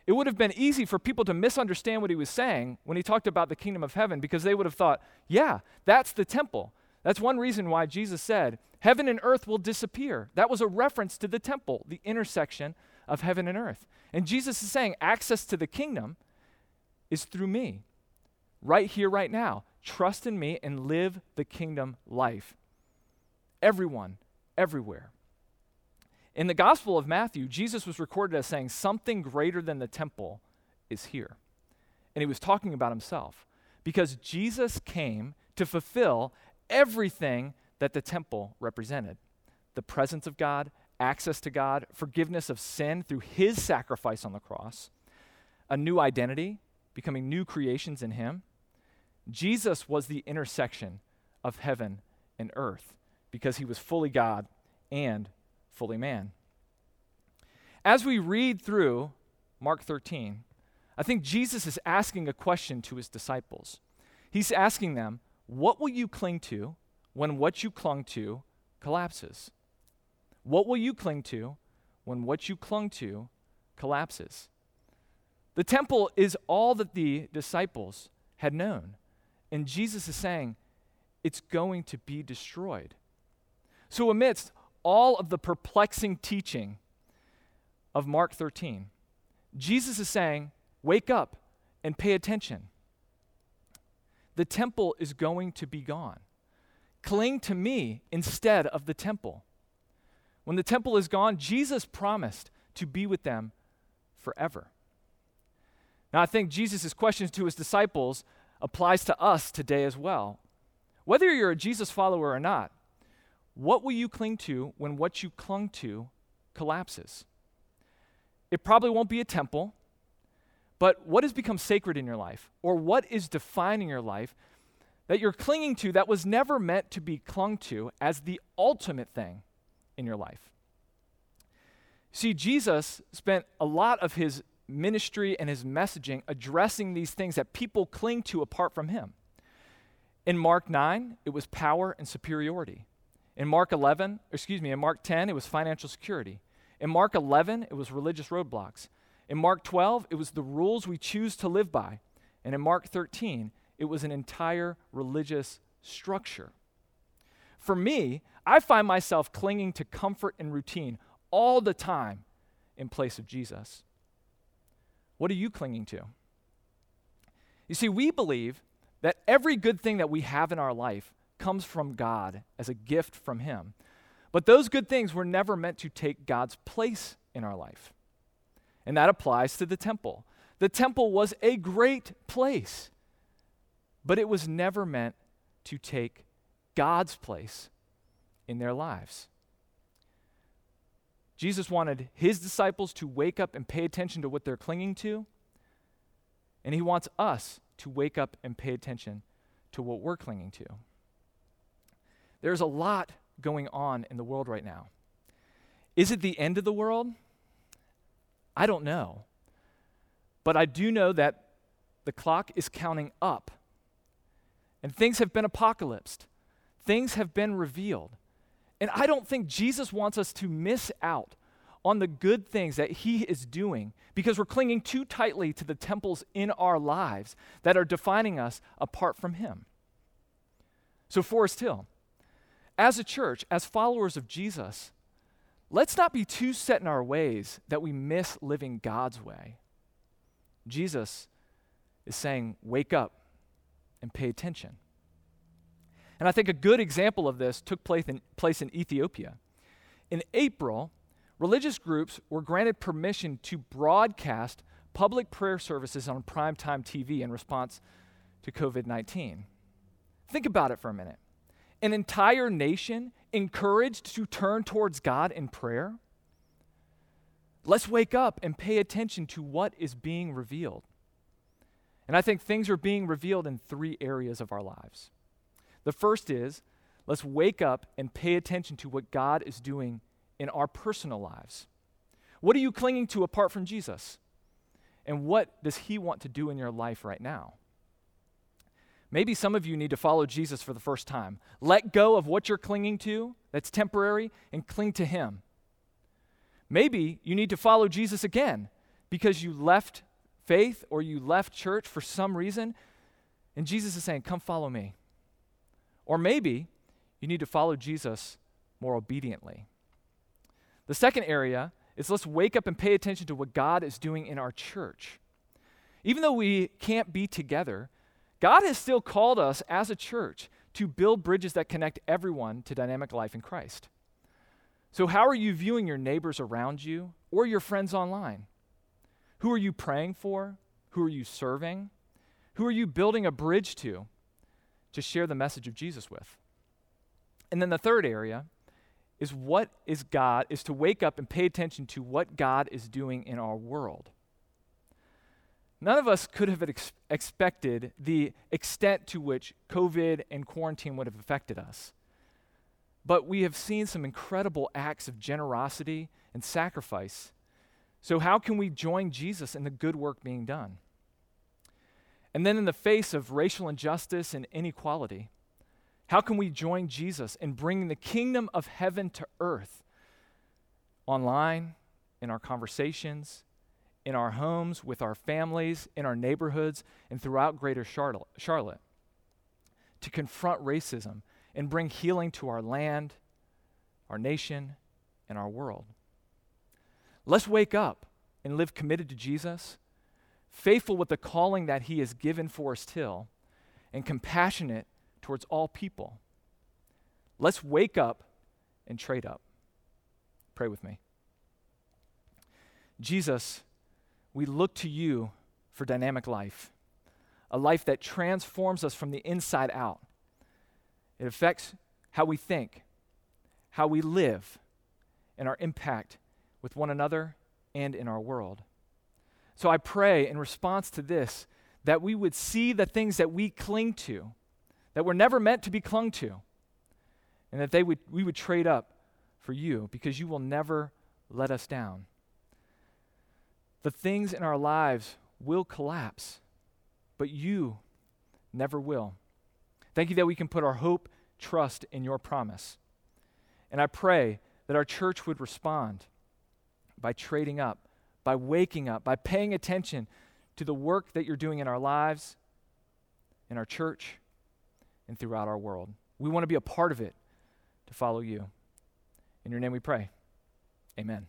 It 0.07 0.13
would 0.13 0.27
have 0.27 0.39
been 0.39 0.53
easy 0.57 0.85
for 0.85 0.99
people 0.99 1.25
to 1.25 1.35
misunderstand 1.35 2.03
what 2.03 2.11
he 2.11 2.17
was 2.17 2.29
saying 2.29 2.79
when 2.85 2.97
he 2.97 3.03
talked 3.03 3.27
about 3.27 3.49
the 3.49 3.57
kingdom 3.57 3.83
of 3.83 3.95
heaven 3.95 4.21
because 4.21 4.43
they 4.43 4.55
would 4.55 4.67
have 4.67 4.75
thought, 4.75 5.01
yeah, 5.27 5.61
that's 5.85 6.13
the 6.13 6.25
temple. 6.25 6.73
That's 7.03 7.21
one 7.21 7.39
reason 7.39 7.71
why 7.71 7.87
Jesus 7.87 8.21
said, 8.21 8.59
Heaven 8.81 9.07
and 9.07 9.21
earth 9.23 9.47
will 9.47 9.59
disappear. 9.59 10.29
That 10.35 10.51
was 10.51 10.61
a 10.61 10.67
reference 10.67 11.17
to 11.19 11.29
the 11.29 11.39
temple, 11.39 11.87
the 11.89 12.01
intersection 12.05 12.75
of 13.09 13.21
heaven 13.23 13.49
and 13.49 13.59
earth. 13.59 13.87
And 14.13 14.27
Jesus 14.27 14.63
is 14.63 14.71
saying, 14.71 14.95
access 15.01 15.45
to 15.47 15.57
the 15.57 15.67
kingdom 15.67 16.17
is 17.11 17.25
through 17.25 17.47
me, 17.47 17.83
right 18.61 18.89
here, 18.89 19.09
right 19.09 19.31
now. 19.31 19.65
Trust 19.83 20.27
in 20.27 20.39
me 20.39 20.59
and 20.63 20.87
live 20.87 21.21
the 21.37 21.45
kingdom 21.45 21.97
life. 22.07 22.55
Everyone, 23.61 24.19
everywhere. 24.57 25.11
In 26.35 26.47
the 26.47 26.55
Gospel 26.55 26.97
of 26.97 27.07
Matthew, 27.07 27.47
Jesus 27.47 27.87
was 27.87 27.99
recorded 27.99 28.37
as 28.37 28.47
saying, 28.47 28.71
Something 28.71 29.23
greater 29.23 29.61
than 29.61 29.79
the 29.79 29.87
temple 29.87 30.41
is 30.89 31.07
here. 31.07 31.37
And 32.15 32.23
he 32.23 32.27
was 32.27 32.39
talking 32.39 32.73
about 32.73 32.93
himself 32.93 33.47
because 33.85 34.17
Jesus 34.17 34.81
came 34.85 35.35
to 35.57 35.67
fulfill 35.67 36.33
everything 36.71 37.55
that 37.79 37.93
the 37.93 38.01
temple 38.01 38.57
represented 38.61 39.17
the 39.75 39.83
presence 39.83 40.27
of 40.27 40.37
God, 40.37 40.71
access 41.03 41.41
to 41.41 41.51
God, 41.51 41.87
forgiveness 41.93 42.49
of 42.49 42.61
sin 42.61 43.03
through 43.03 43.19
his 43.19 43.61
sacrifice 43.61 44.25
on 44.25 44.33
the 44.33 44.39
cross, 44.39 44.91
a 45.69 45.77
new 45.77 45.99
identity, 45.99 46.61
becoming 46.95 47.29
new 47.29 47.45
creations 47.45 48.03
in 48.03 48.13
him, 48.13 48.43
Jesus 49.29 49.89
was 49.89 50.07
the 50.07 50.23
intersection 50.27 51.01
of 51.43 51.57
heaven 51.57 52.01
and 52.39 52.53
earth 52.55 52.95
because 53.31 53.57
he 53.57 53.65
was 53.65 53.79
fully 53.79 54.09
God 54.09 54.47
and 54.91 55.29
fully 55.71 55.97
man. 55.97 56.31
As 57.85 58.05
we 58.05 58.19
read 58.19 58.63
through 58.63 59.11
Mark 59.61 59.83
13, 59.83 60.45
I 60.97 61.03
think 61.03 61.23
Jesus 61.23 61.67
is 61.67 61.81
asking 61.85 62.29
a 62.29 62.33
question 62.33 62.81
to 62.83 62.97
his 62.97 63.09
disciples. 63.09 63.81
He's 64.31 64.53
asking 64.53 64.95
them, 64.95 65.21
What 65.47 65.81
will 65.81 65.89
you 65.89 66.07
cling 66.07 66.41
to 66.41 66.77
when 67.13 67.39
what 67.39 67.65
you 67.65 67.71
clung 67.71 68.05
to 68.05 68.43
collapses? 68.81 69.51
What 70.45 70.67
will 70.67 70.77
you 70.77 70.95
cling 70.95 71.23
to 71.25 71.57
when 72.05 72.25
what 72.25 72.49
you 72.49 72.57
clung 72.57 72.91
to 72.91 73.29
collapses? 73.77 74.49
The 75.55 75.65
temple 75.65 76.11
is 76.17 76.37
all 76.47 76.75
that 76.77 76.95
the 76.95 77.29
disciples 77.33 78.09
had 78.37 78.55
known. 78.55 78.97
And 79.51 79.67
Jesus 79.67 80.09
is 80.09 80.17
saying, 80.17 80.57
it's 81.23 81.41
going 81.41 81.85
to 81.85 81.99
be 81.99 82.23
destroyed. 82.23 82.95
So, 83.89 84.11
amidst 84.11 84.53
all 84.83 85.17
of 85.17 85.29
the 85.29 85.39
perplexing 85.39 86.17
teaching 86.17 86.79
of 87.95 88.07
Mark 88.07 88.33
13, 88.33 88.87
Jesus 89.57 89.99
is 89.99 90.09
saying, 90.09 90.51
Wake 90.83 91.11
up 91.11 91.37
and 91.85 91.97
pay 91.97 92.13
attention. 92.13 92.69
The 94.35 94.45
temple 94.45 94.97
is 94.99 95.13
going 95.13 95.53
to 95.53 95.67
be 95.67 95.83
gone. 95.83 96.21
Cling 97.03 97.41
to 97.41 97.55
me 97.55 98.03
instead 98.11 98.67
of 98.69 98.87
the 98.87 98.95
temple. 98.95 99.45
When 100.45 100.57
the 100.57 100.63
temple 100.63 100.97
is 100.97 101.09
gone, 101.09 101.37
Jesus 101.37 101.85
promised 101.85 102.51
to 102.75 102.87
be 102.87 103.07
with 103.07 103.23
them 103.23 103.53
forever. 104.19 104.69
Now, 106.13 106.21
I 106.21 106.27
think 106.27 106.51
Jesus' 106.51 106.93
questions 106.93 107.31
to 107.33 107.45
his 107.45 107.55
disciples 107.55 108.25
applies 108.61 109.05
to 109.05 109.21
us 109.21 109.51
today 109.51 109.85
as 109.85 109.97
well. 109.97 110.39
Whether 111.05 111.33
you're 111.33 111.51
a 111.51 111.57
Jesus 111.57 111.91
follower 111.91 112.31
or 112.31 112.41
not, 112.41 112.71
what 113.55 113.83
will 113.83 113.93
you 113.93 114.09
cling 114.09 114.37
to 114.39 114.73
when 114.79 114.97
what 114.97 115.23
you 115.23 115.31
clung 115.31 115.69
to 115.71 116.09
collapses? 116.55 117.25
It 118.51 118.65
probably 118.65 118.91
won't 118.91 119.09
be 119.09 119.21
a 119.21 119.25
temple, 119.25 119.75
but 120.79 121.07
what 121.07 121.25
has 121.25 121.33
become 121.33 121.59
sacred 121.59 121.97
in 121.97 122.07
your 122.07 122.17
life? 122.17 122.51
Or 122.63 122.77
what 122.77 123.11
is 123.11 123.29
defining 123.29 123.89
your 123.89 124.01
life 124.01 124.35
that 125.09 125.21
you're 125.21 125.33
clinging 125.33 125.75
to 125.77 125.93
that 125.93 126.09
was 126.09 126.25
never 126.25 126.59
meant 126.59 126.91
to 126.93 127.01
be 127.01 127.19
clung 127.19 127.57
to 127.59 127.91
as 128.01 128.21
the 128.21 128.41
ultimate 128.57 129.09
thing 129.15 129.43
in 129.97 130.07
your 130.07 130.17
life? 130.17 130.51
See, 132.13 132.35
Jesus 132.35 133.01
spent 133.13 133.47
a 133.61 133.65
lot 133.65 133.99
of 134.01 134.15
his 134.15 134.43
ministry 134.69 135.39
and 135.39 135.49
his 135.49 135.65
messaging 135.65 136.23
addressing 136.29 136.95
these 136.95 137.13
things 137.13 137.35
that 137.37 137.53
people 137.53 137.87
cling 137.87 138.23
to 138.25 138.43
apart 138.43 138.75
from 138.75 138.89
him. 138.89 139.15
In 140.25 140.39
Mark 140.39 140.71
9, 140.71 141.17
it 141.25 141.31
was 141.31 141.47
power 141.47 141.97
and 141.99 142.07
superiority. 142.07 142.87
In 143.37 143.49
Mark 143.49 143.73
11, 143.73 144.21
excuse 144.31 144.61
me, 144.61 144.71
in 144.71 144.79
Mark 144.79 145.03
10, 145.03 145.29
it 145.29 145.35
was 145.35 145.47
financial 145.47 145.89
security. 145.89 146.41
In 146.81 146.91
Mark 146.91 147.15
11, 147.15 147.65
it 147.65 147.75
was 147.75 147.91
religious 147.91 148.29
roadblocks. 148.29 148.89
In 149.29 149.39
Mark 149.39 149.65
12, 149.65 150.07
it 150.11 150.17
was 150.17 150.33
the 150.33 150.43
rules 150.43 150.87
we 150.87 150.99
choose 150.99 151.35
to 151.37 151.49
live 151.49 151.73
by. 151.73 152.01
And 152.45 152.55
in 152.55 152.61
Mark 152.61 152.89
13, 152.89 153.53
it 153.79 153.87
was 153.87 154.05
an 154.05 154.13
entire 154.13 154.77
religious 154.93 155.61
structure. 155.81 156.53
For 157.63 157.77
me, 157.77 158.23
I 158.45 158.59
find 158.59 158.89
myself 158.89 159.33
clinging 159.33 159.73
to 159.75 159.85
comfort 159.85 160.35
and 160.37 160.53
routine 160.53 160.99
all 161.31 161.61
the 161.61 161.73
time 161.73 162.25
in 162.77 162.89
place 162.89 163.21
of 163.21 163.27
Jesus. 163.27 163.85
What 165.17 165.31
are 165.31 165.35
you 165.35 165.49
clinging 165.49 165.87
to? 165.87 166.07
You 167.69 167.77
see, 167.77 167.89
we 167.89 168.11
believe 168.11 168.65
that 169.01 169.19
every 169.29 169.55
good 169.55 169.81
thing 169.81 169.99
that 169.99 170.11
we 170.11 170.23
have 170.23 170.51
in 170.51 170.59
our 170.59 170.75
life 170.75 171.15
comes 171.39 171.65
from 171.65 171.95
God 171.95 172.43
as 172.59 172.69
a 172.69 172.75
gift 172.75 173.15
from 173.15 173.39
Him. 173.39 173.75
But 174.33 174.45
those 174.45 174.69
good 174.69 174.89
things 174.89 175.15
were 175.15 175.25
never 175.25 175.57
meant 175.57 175.79
to 175.79 175.89
take 175.89 176.27
God's 176.27 176.57
place 176.65 177.17
in 177.33 177.45
our 177.45 177.57
life. 177.57 177.93
and 178.85 178.97
that 178.97 179.09
applies 179.09 179.57
to 179.57 179.65
the 179.65 179.77
temple. 179.77 180.25
The 180.59 180.69
temple 180.69 181.13
was 181.13 181.33
a 181.41 181.57
great 181.57 182.11
place, 182.27 182.91
but 184.05 184.19
it 184.19 184.29
was 184.29 184.49
never 184.49 184.85
meant 184.85 185.15
to 185.63 185.79
take 185.79 186.25
God's 186.75 187.17
place 187.17 187.71
in 188.49 188.59
their 188.59 188.73
lives. 188.73 189.29
Jesus 191.37 191.71
wanted 191.71 192.09
his 192.15 192.39
disciples 192.39 192.93
to 192.95 193.07
wake 193.07 193.41
up 193.41 193.55
and 193.55 193.67
pay 193.67 193.85
attention 193.85 194.23
to 194.23 194.29
what 194.29 194.45
they're 194.45 194.57
clinging 194.57 194.95
to, 194.97 195.27
and 196.65 196.75
he 196.75 196.81
wants 196.81 197.09
us 197.19 197.61
to 197.79 197.91
wake 197.91 198.17
up 198.17 198.37
and 198.45 198.57
pay 198.57 198.73
attention 198.73 199.23
to 199.73 199.83
what 199.83 200.01
we're 200.01 200.17
clinging 200.17 200.51
to. 200.53 200.65
There's 202.43 202.61
a 202.61 202.67
lot 202.67 203.13
going 203.41 203.69
on 203.73 204.07
in 204.11 204.17
the 204.17 204.25
world 204.25 204.49
right 204.49 204.65
now. 204.65 204.89
Is 205.97 206.11
it 206.11 206.21
the 206.21 206.39
end 206.39 206.59
of 206.59 206.65
the 206.65 206.73
world? 206.73 207.09
I 208.57 208.67
don't 208.67 208.85
know. 208.85 209.25
But 210.45 210.57
I 210.57 210.65
do 210.65 210.91
know 210.91 211.13
that 211.13 211.45
the 212.05 212.13
clock 212.13 212.51
is 212.57 212.69
counting 212.69 213.13
up. 213.21 213.51
And 214.83 214.95
things 214.95 215.19
have 215.19 215.33
been 215.33 215.45
apocalypsed. 215.45 216.27
Things 216.85 217.15
have 217.15 217.33
been 217.35 217.55
revealed. 217.55 218.17
And 218.81 218.91
I 218.91 219.07
don't 219.07 219.27
think 219.27 219.47
Jesus 219.47 219.93
wants 219.93 220.19
us 220.19 220.33
to 220.35 220.49
miss 220.49 220.91
out 221.03 221.37
on 221.85 221.99
the 221.99 222.07
good 222.07 222.47
things 222.47 222.77
that 222.77 222.91
he 222.91 223.23
is 223.23 223.47
doing 223.47 223.93
because 224.15 224.39
we're 224.39 224.45
clinging 224.45 224.81
too 224.81 225.05
tightly 225.05 225.53
to 225.53 225.65
the 225.65 225.75
temples 225.75 226.25
in 226.35 226.51
our 226.53 226.79
lives 226.79 227.35
that 227.63 227.77
are 227.77 227.85
defining 227.85 228.39
us 228.39 228.61
apart 228.79 229.17
from 229.17 229.35
him. 229.35 229.65
So, 231.09 231.23
Forest 231.23 231.61
Hill, 231.61 231.87
as 232.79 232.99
a 232.99 233.05
church, 233.05 233.45
as 233.51 233.65
followers 233.65 234.17
of 234.17 234.29
Jesus, 234.29 234.93
let's 235.71 235.97
not 235.97 236.13
be 236.13 236.25
too 236.25 236.53
set 236.53 236.81
in 236.81 236.87
our 236.87 237.03
ways 237.03 237.61
that 237.69 237.83
we 237.83 237.93
miss 237.93 238.39
living 238.41 238.81
God's 238.83 239.23
way. 239.23 239.57
Jesus 240.67 241.29
is 242.07 242.17
saying, 242.17 242.57
wake 242.63 242.93
up 242.93 243.13
and 244.01 244.13
pay 244.13 244.29
attention. 244.29 244.77
And 246.23 246.29
I 246.29 246.31
think 246.31 246.49
a 246.49 246.53
good 246.53 246.79
example 246.79 247.27
of 247.27 247.39
this 247.39 247.61
took 247.61 247.83
place 247.83 248.05
in, 248.07 248.21
place 248.37 248.63
in 248.63 248.73
Ethiopia. 248.73 249.39
In 250.09 250.23
April, 250.35 250.93
religious 251.41 251.81
groups 251.81 252.21
were 252.31 252.41
granted 252.41 252.79
permission 252.79 253.41
to 253.43 253.59
broadcast 253.59 254.63
public 254.95 255.33
prayer 255.33 255.59
services 255.59 256.09
on 256.09 256.23
primetime 256.23 256.85
TV 256.85 257.23
in 257.23 257.33
response 257.33 257.81
to 258.43 258.53
COVID 258.53 258.87
19. 258.87 259.47
Think 260.29 260.47
about 260.47 260.71
it 260.71 260.79
for 260.79 260.91
a 260.91 260.95
minute 260.95 261.17
an 261.83 261.93
entire 261.93 262.49
nation 262.49 263.11
encouraged 263.33 264.15
to 264.15 264.25
turn 264.25 264.63
towards 264.63 265.01
God 265.01 265.33
in 265.33 265.49
prayer? 265.49 265.97
Let's 267.65 267.89
wake 267.89 268.15
up 268.15 268.39
and 268.45 268.57
pay 268.57 268.79
attention 268.79 269.27
to 269.27 269.43
what 269.43 269.75
is 269.77 269.97
being 269.97 270.35
revealed. 270.35 270.85
And 272.07 272.17
I 272.17 272.23
think 272.23 272.41
things 272.41 272.71
are 272.71 272.77
being 272.77 273.09
revealed 273.09 273.45
in 273.45 273.59
three 273.59 273.97
areas 274.01 274.41
of 274.41 274.53
our 274.53 274.63
lives. 274.63 275.11
The 275.85 275.93
first 275.93 276.31
is 276.31 276.63
let's 277.07 277.25
wake 277.25 277.61
up 277.63 277.87
and 277.99 278.13
pay 278.13 278.35
attention 278.35 278.77
to 278.79 278.89
what 278.89 279.11
God 279.11 279.43
is 279.47 279.61
doing 279.61 280.01
in 280.39 280.49
our 280.51 280.67
personal 280.67 281.21
lives. 281.21 281.67
What 282.41 282.57
are 282.57 282.61
you 282.61 282.73
clinging 282.73 283.07
to 283.09 283.23
apart 283.23 283.53
from 283.53 283.65
Jesus? 283.65 284.19
And 285.07 285.25
what 285.25 285.63
does 285.63 285.77
He 285.77 285.99
want 285.99 286.21
to 286.23 286.29
do 286.29 286.51
in 286.51 286.59
your 286.59 286.71
life 286.71 287.05
right 287.05 287.21
now? 287.21 287.55
Maybe 289.11 289.35
some 289.35 289.55
of 289.55 289.67
you 289.67 289.77
need 289.77 289.91
to 289.91 289.97
follow 289.97 290.25
Jesus 290.25 290.63
for 290.63 290.73
the 290.73 290.81
first 290.81 291.07
time. 291.07 291.39
Let 291.61 291.93
go 291.93 292.17
of 292.17 292.27
what 292.27 292.49
you're 292.49 292.59
clinging 292.59 292.99
to 292.99 293.35
that's 293.51 293.71
temporary 293.71 294.31
and 294.53 294.67
cling 294.67 294.93
to 294.95 295.05
Him. 295.05 295.43
Maybe 296.71 297.19
you 297.23 297.35
need 297.35 297.51
to 297.51 297.57
follow 297.57 297.89
Jesus 297.89 298.25
again 298.25 298.69
because 299.11 299.43
you 299.43 299.53
left 299.53 300.03
faith 300.47 300.85
or 300.89 301.03
you 301.03 301.21
left 301.21 301.53
church 301.53 301.87
for 301.87 302.01
some 302.01 302.37
reason, 302.37 302.75
and 303.55 303.67
Jesus 303.67 303.97
is 303.97 304.05
saying, 304.05 304.23
Come 304.23 304.41
follow 304.41 304.71
me. 304.71 304.95
Or 306.05 306.19
maybe 306.19 306.67
you 307.21 307.29
need 307.29 307.41
to 307.41 307.47
follow 307.47 307.77
Jesus 307.77 308.39
more 308.81 308.95
obediently. 308.97 309.67
The 310.87 310.95
second 310.95 311.25
area 311.25 311.73
is 311.97 312.11
let's 312.11 312.27
wake 312.27 312.57
up 312.57 312.67
and 312.67 312.77
pay 312.77 312.95
attention 312.95 313.27
to 313.27 313.35
what 313.35 313.55
God 313.55 313.85
is 313.85 313.99
doing 313.99 314.27
in 314.27 314.39
our 314.39 314.53
church. 314.53 315.21
Even 316.05 316.23
though 316.23 316.33
we 316.33 316.69
can't 316.79 317.13
be 317.13 317.27
together, 317.27 317.91
God 318.41 318.63
has 318.65 318.77
still 318.77 319.01
called 319.01 319.39
us 319.39 319.63
as 319.69 319.89
a 319.89 319.97
church 319.97 320.51
to 320.75 320.89
build 320.89 321.23
bridges 321.23 321.53
that 321.53 321.69
connect 321.69 322.01
everyone 322.09 322.63
to 322.63 322.75
dynamic 322.75 323.13
life 323.13 323.35
in 323.35 323.41
Christ. 323.41 323.89
So, 324.91 325.07
how 325.07 325.27
are 325.27 325.35
you 325.35 325.55
viewing 325.55 325.87
your 325.87 325.99
neighbors 325.99 326.41
around 326.41 326.85
you 326.85 327.13
or 327.31 327.47
your 327.47 327.61
friends 327.61 327.95
online? 327.95 328.47
Who 329.39 329.51
are 329.53 329.59
you 329.59 329.73
praying 329.73 330.15
for? 330.15 330.59
Who 330.91 331.03
are 331.03 331.09
you 331.09 331.25
serving? 331.25 331.91
Who 332.55 332.67
are 332.67 332.71
you 332.71 332.87
building 332.87 333.25
a 333.25 333.31
bridge 333.31 333.75
to 333.77 334.07
to 334.93 335.03
share 335.03 335.27
the 335.27 335.35
message 335.35 335.69
of 335.69 335.75
Jesus 335.75 336.11
with? 336.11 336.37
And 337.51 337.61
then 337.61 337.71
the 337.71 337.79
third 337.79 338.07
area 338.07 338.47
is 339.21 339.33
what 339.33 339.71
is 339.87 340.03
God, 340.03 340.47
is 340.51 340.63
to 340.65 340.73
wake 340.73 341.03
up 341.03 341.19
and 341.19 341.29
pay 341.29 341.47
attention 341.47 341.87
to 341.87 342.03
what 342.03 342.37
God 342.37 342.69
is 342.73 342.89
doing 342.89 343.23
in 343.25 343.39
our 343.39 343.55
world. 343.57 344.11
None 345.81 345.99
of 345.99 346.09
us 346.09 346.27
could 346.27 346.49
have 346.49 346.63
ex- 346.63 346.93
expected 347.11 347.93
the 347.99 348.33
extent 348.51 349.07
to 349.09 349.21
which 349.21 349.55
COVID 349.69 350.23
and 350.31 350.47
quarantine 350.47 350.97
would 350.97 351.07
have 351.07 351.19
affected 351.19 351.59
us. 351.59 351.93
But 353.05 353.27
we 353.27 353.43
have 353.43 353.57
seen 353.57 353.87
some 353.87 354.05
incredible 354.05 354.71
acts 354.75 355.09
of 355.09 355.19
generosity 355.19 356.09
and 356.33 356.45
sacrifice. 356.45 357.33
So, 358.01 358.21
how 358.21 358.39
can 358.39 358.57
we 358.57 358.71
join 358.71 359.11
Jesus 359.11 359.55
in 359.55 359.65
the 359.65 359.71
good 359.71 359.97
work 359.97 360.23
being 360.23 360.45
done? 360.45 360.79
And 362.35 362.47
then, 362.47 362.57
in 362.57 362.65
the 362.65 362.73
face 362.73 363.13
of 363.13 363.33
racial 363.33 363.69
injustice 363.69 364.33
and 364.33 364.47
inequality, 364.53 365.29
how 366.07 366.21
can 366.21 366.37
we 366.37 366.51
join 366.51 366.89
Jesus 366.89 367.37
in 367.37 367.53
bringing 367.53 367.89
the 367.89 367.95
kingdom 367.95 368.49
of 368.55 368.67
heaven 368.67 369.11
to 369.11 369.27
earth 369.41 369.83
online, 371.07 371.75
in 372.21 372.31
our 372.31 372.39
conversations, 372.39 373.45
in 374.05 374.15
our 374.15 374.33
homes, 374.33 374.83
with 374.85 375.03
our 375.03 375.15
families, 375.15 375.89
in 375.97 376.07
our 376.07 376.17
neighborhoods, 376.17 376.85
and 377.11 377.21
throughout 377.21 377.59
greater 377.59 377.85
Charlotte 377.85 378.81
to 380.01 380.11
confront 380.11 380.65
racism 380.65 381.23
and 381.55 381.71
bring 381.71 381.89
healing 381.89 382.31
to 382.31 382.49
our 382.49 382.63
land, 382.63 383.15
our 384.11 384.19
nation, 384.19 384.77
and 385.29 385.39
our 385.39 385.49
world. 385.49 385.85
Let's 387.25 387.49
wake 387.49 387.75
up 387.75 388.07
and 388.45 388.57
live 388.57 388.75
committed 388.75 389.09
to 389.11 389.15
Jesus, 389.15 389.79
faithful 390.53 390.97
with 390.97 391.09
the 391.09 391.17
calling 391.17 391.67
that 391.67 391.83
He 391.83 391.99
has 391.99 392.15
given 392.15 392.49
Forest 392.49 392.93
Hill, 392.93 393.29
and 393.93 394.07
compassionate 394.07 394.87
towards 395.21 395.45
all 395.47 395.67
people. 395.67 396.21
Let's 397.39 397.65
wake 397.65 397.99
up 397.99 398.23
and 398.87 398.99
trade 398.99 399.27
up. 399.27 399.41
Pray 400.55 400.69
with 400.69 400.85
me. 400.85 400.99
Jesus 403.01 403.63
we 404.35 404.47
look 404.47 404.75
to 404.75 404.89
you 404.89 405.31
for 405.73 405.85
dynamic 405.85 406.27
life, 406.27 406.73
a 407.51 407.59
life 407.59 407.85
that 407.85 408.01
transforms 408.01 408.83
us 408.85 408.95
from 408.95 409.11
the 409.11 409.19
inside 409.19 409.71
out. 409.73 410.01
It 411.19 411.27
affects 411.27 411.75
how 412.13 412.25
we 412.25 412.37
think, 412.37 412.83
how 413.71 413.87
we 413.87 414.01
live, 414.01 414.59
and 415.37 415.49
our 415.49 415.57
impact 415.61 416.19
with 416.61 416.77
one 416.77 416.91
another 416.91 417.37
and 417.75 417.95
in 417.95 418.09
our 418.09 418.21
world. 418.21 418.63
So 419.55 419.71
I 419.71 419.77
pray 419.77 420.29
in 420.29 420.39
response 420.39 420.91
to 420.93 421.03
this 421.03 421.47
that 421.85 422.01
we 422.01 422.15
would 422.15 422.35
see 422.35 422.73
the 422.73 422.87
things 422.87 423.17
that 423.17 423.33
we 423.33 423.51
cling 423.51 423.93
to, 423.93 424.33
that 424.95 425.05
were 425.05 425.15
never 425.15 425.41
meant 425.41 425.63
to 425.65 425.71
be 425.71 425.81
clung 425.81 426.11
to, 426.13 426.41
and 427.51 427.61
that 427.61 427.73
they 427.73 427.83
would, 427.83 427.99
we 428.11 428.23
would 428.23 428.37
trade 428.37 428.67
up 428.67 428.93
for 429.41 429.53
you 429.53 429.89
because 429.91 430.21
you 430.21 430.29
will 430.29 430.39
never 430.39 430.93
let 431.29 431.51
us 431.51 431.67
down 431.67 432.07
the 433.83 433.91
things 433.91 434.33
in 434.33 434.43
our 434.43 434.57
lives 434.57 435.17
will 435.41 435.65
collapse, 435.65 436.41
but 437.19 437.31
you 437.31 437.79
never 438.53 438.81
will. 438.81 439.15
Thank 439.95 440.11
you 440.11 440.17
that 440.17 440.27
we 440.27 440.35
can 440.35 440.49
put 440.49 440.65
our 440.65 440.75
hope, 440.75 441.09
trust 441.39 441.85
in 441.91 442.05
your 442.05 442.19
promise. 442.19 442.79
And 443.71 443.81
I 443.81 443.87
pray 443.87 444.41
that 444.67 444.77
our 444.77 444.85
church 444.85 445.27
would 445.27 445.41
respond 445.41 446.07
by 447.01 447.13
trading 447.13 447.59
up, 447.59 447.79
by 448.25 448.37
waking 448.37 448.89
up, 448.89 449.05
by 449.05 449.17
paying 449.17 449.53
attention 449.55 450.09
to 450.57 450.65
the 450.65 450.75
work 450.75 451.13
that 451.13 451.25
you're 451.25 451.37
doing 451.37 451.59
in 451.59 451.69
our 451.69 451.79
lives, 451.79 452.37
in 453.51 453.57
our 453.57 453.65
church, 453.65 454.19
and 455.09 455.19
throughout 455.19 455.49
our 455.49 455.59
world. 455.59 455.91
We 456.19 456.31
want 456.31 456.45
to 456.45 456.49
be 456.49 456.55
a 456.55 456.61
part 456.61 456.93
of 456.93 457.01
it 457.01 457.15
to 457.87 457.95
follow 457.95 458.21
you. 458.21 458.51
In 459.45 459.51
your 459.51 459.61
name 459.61 459.73
we 459.73 459.81
pray. 459.81 460.11
Amen. 460.99 461.27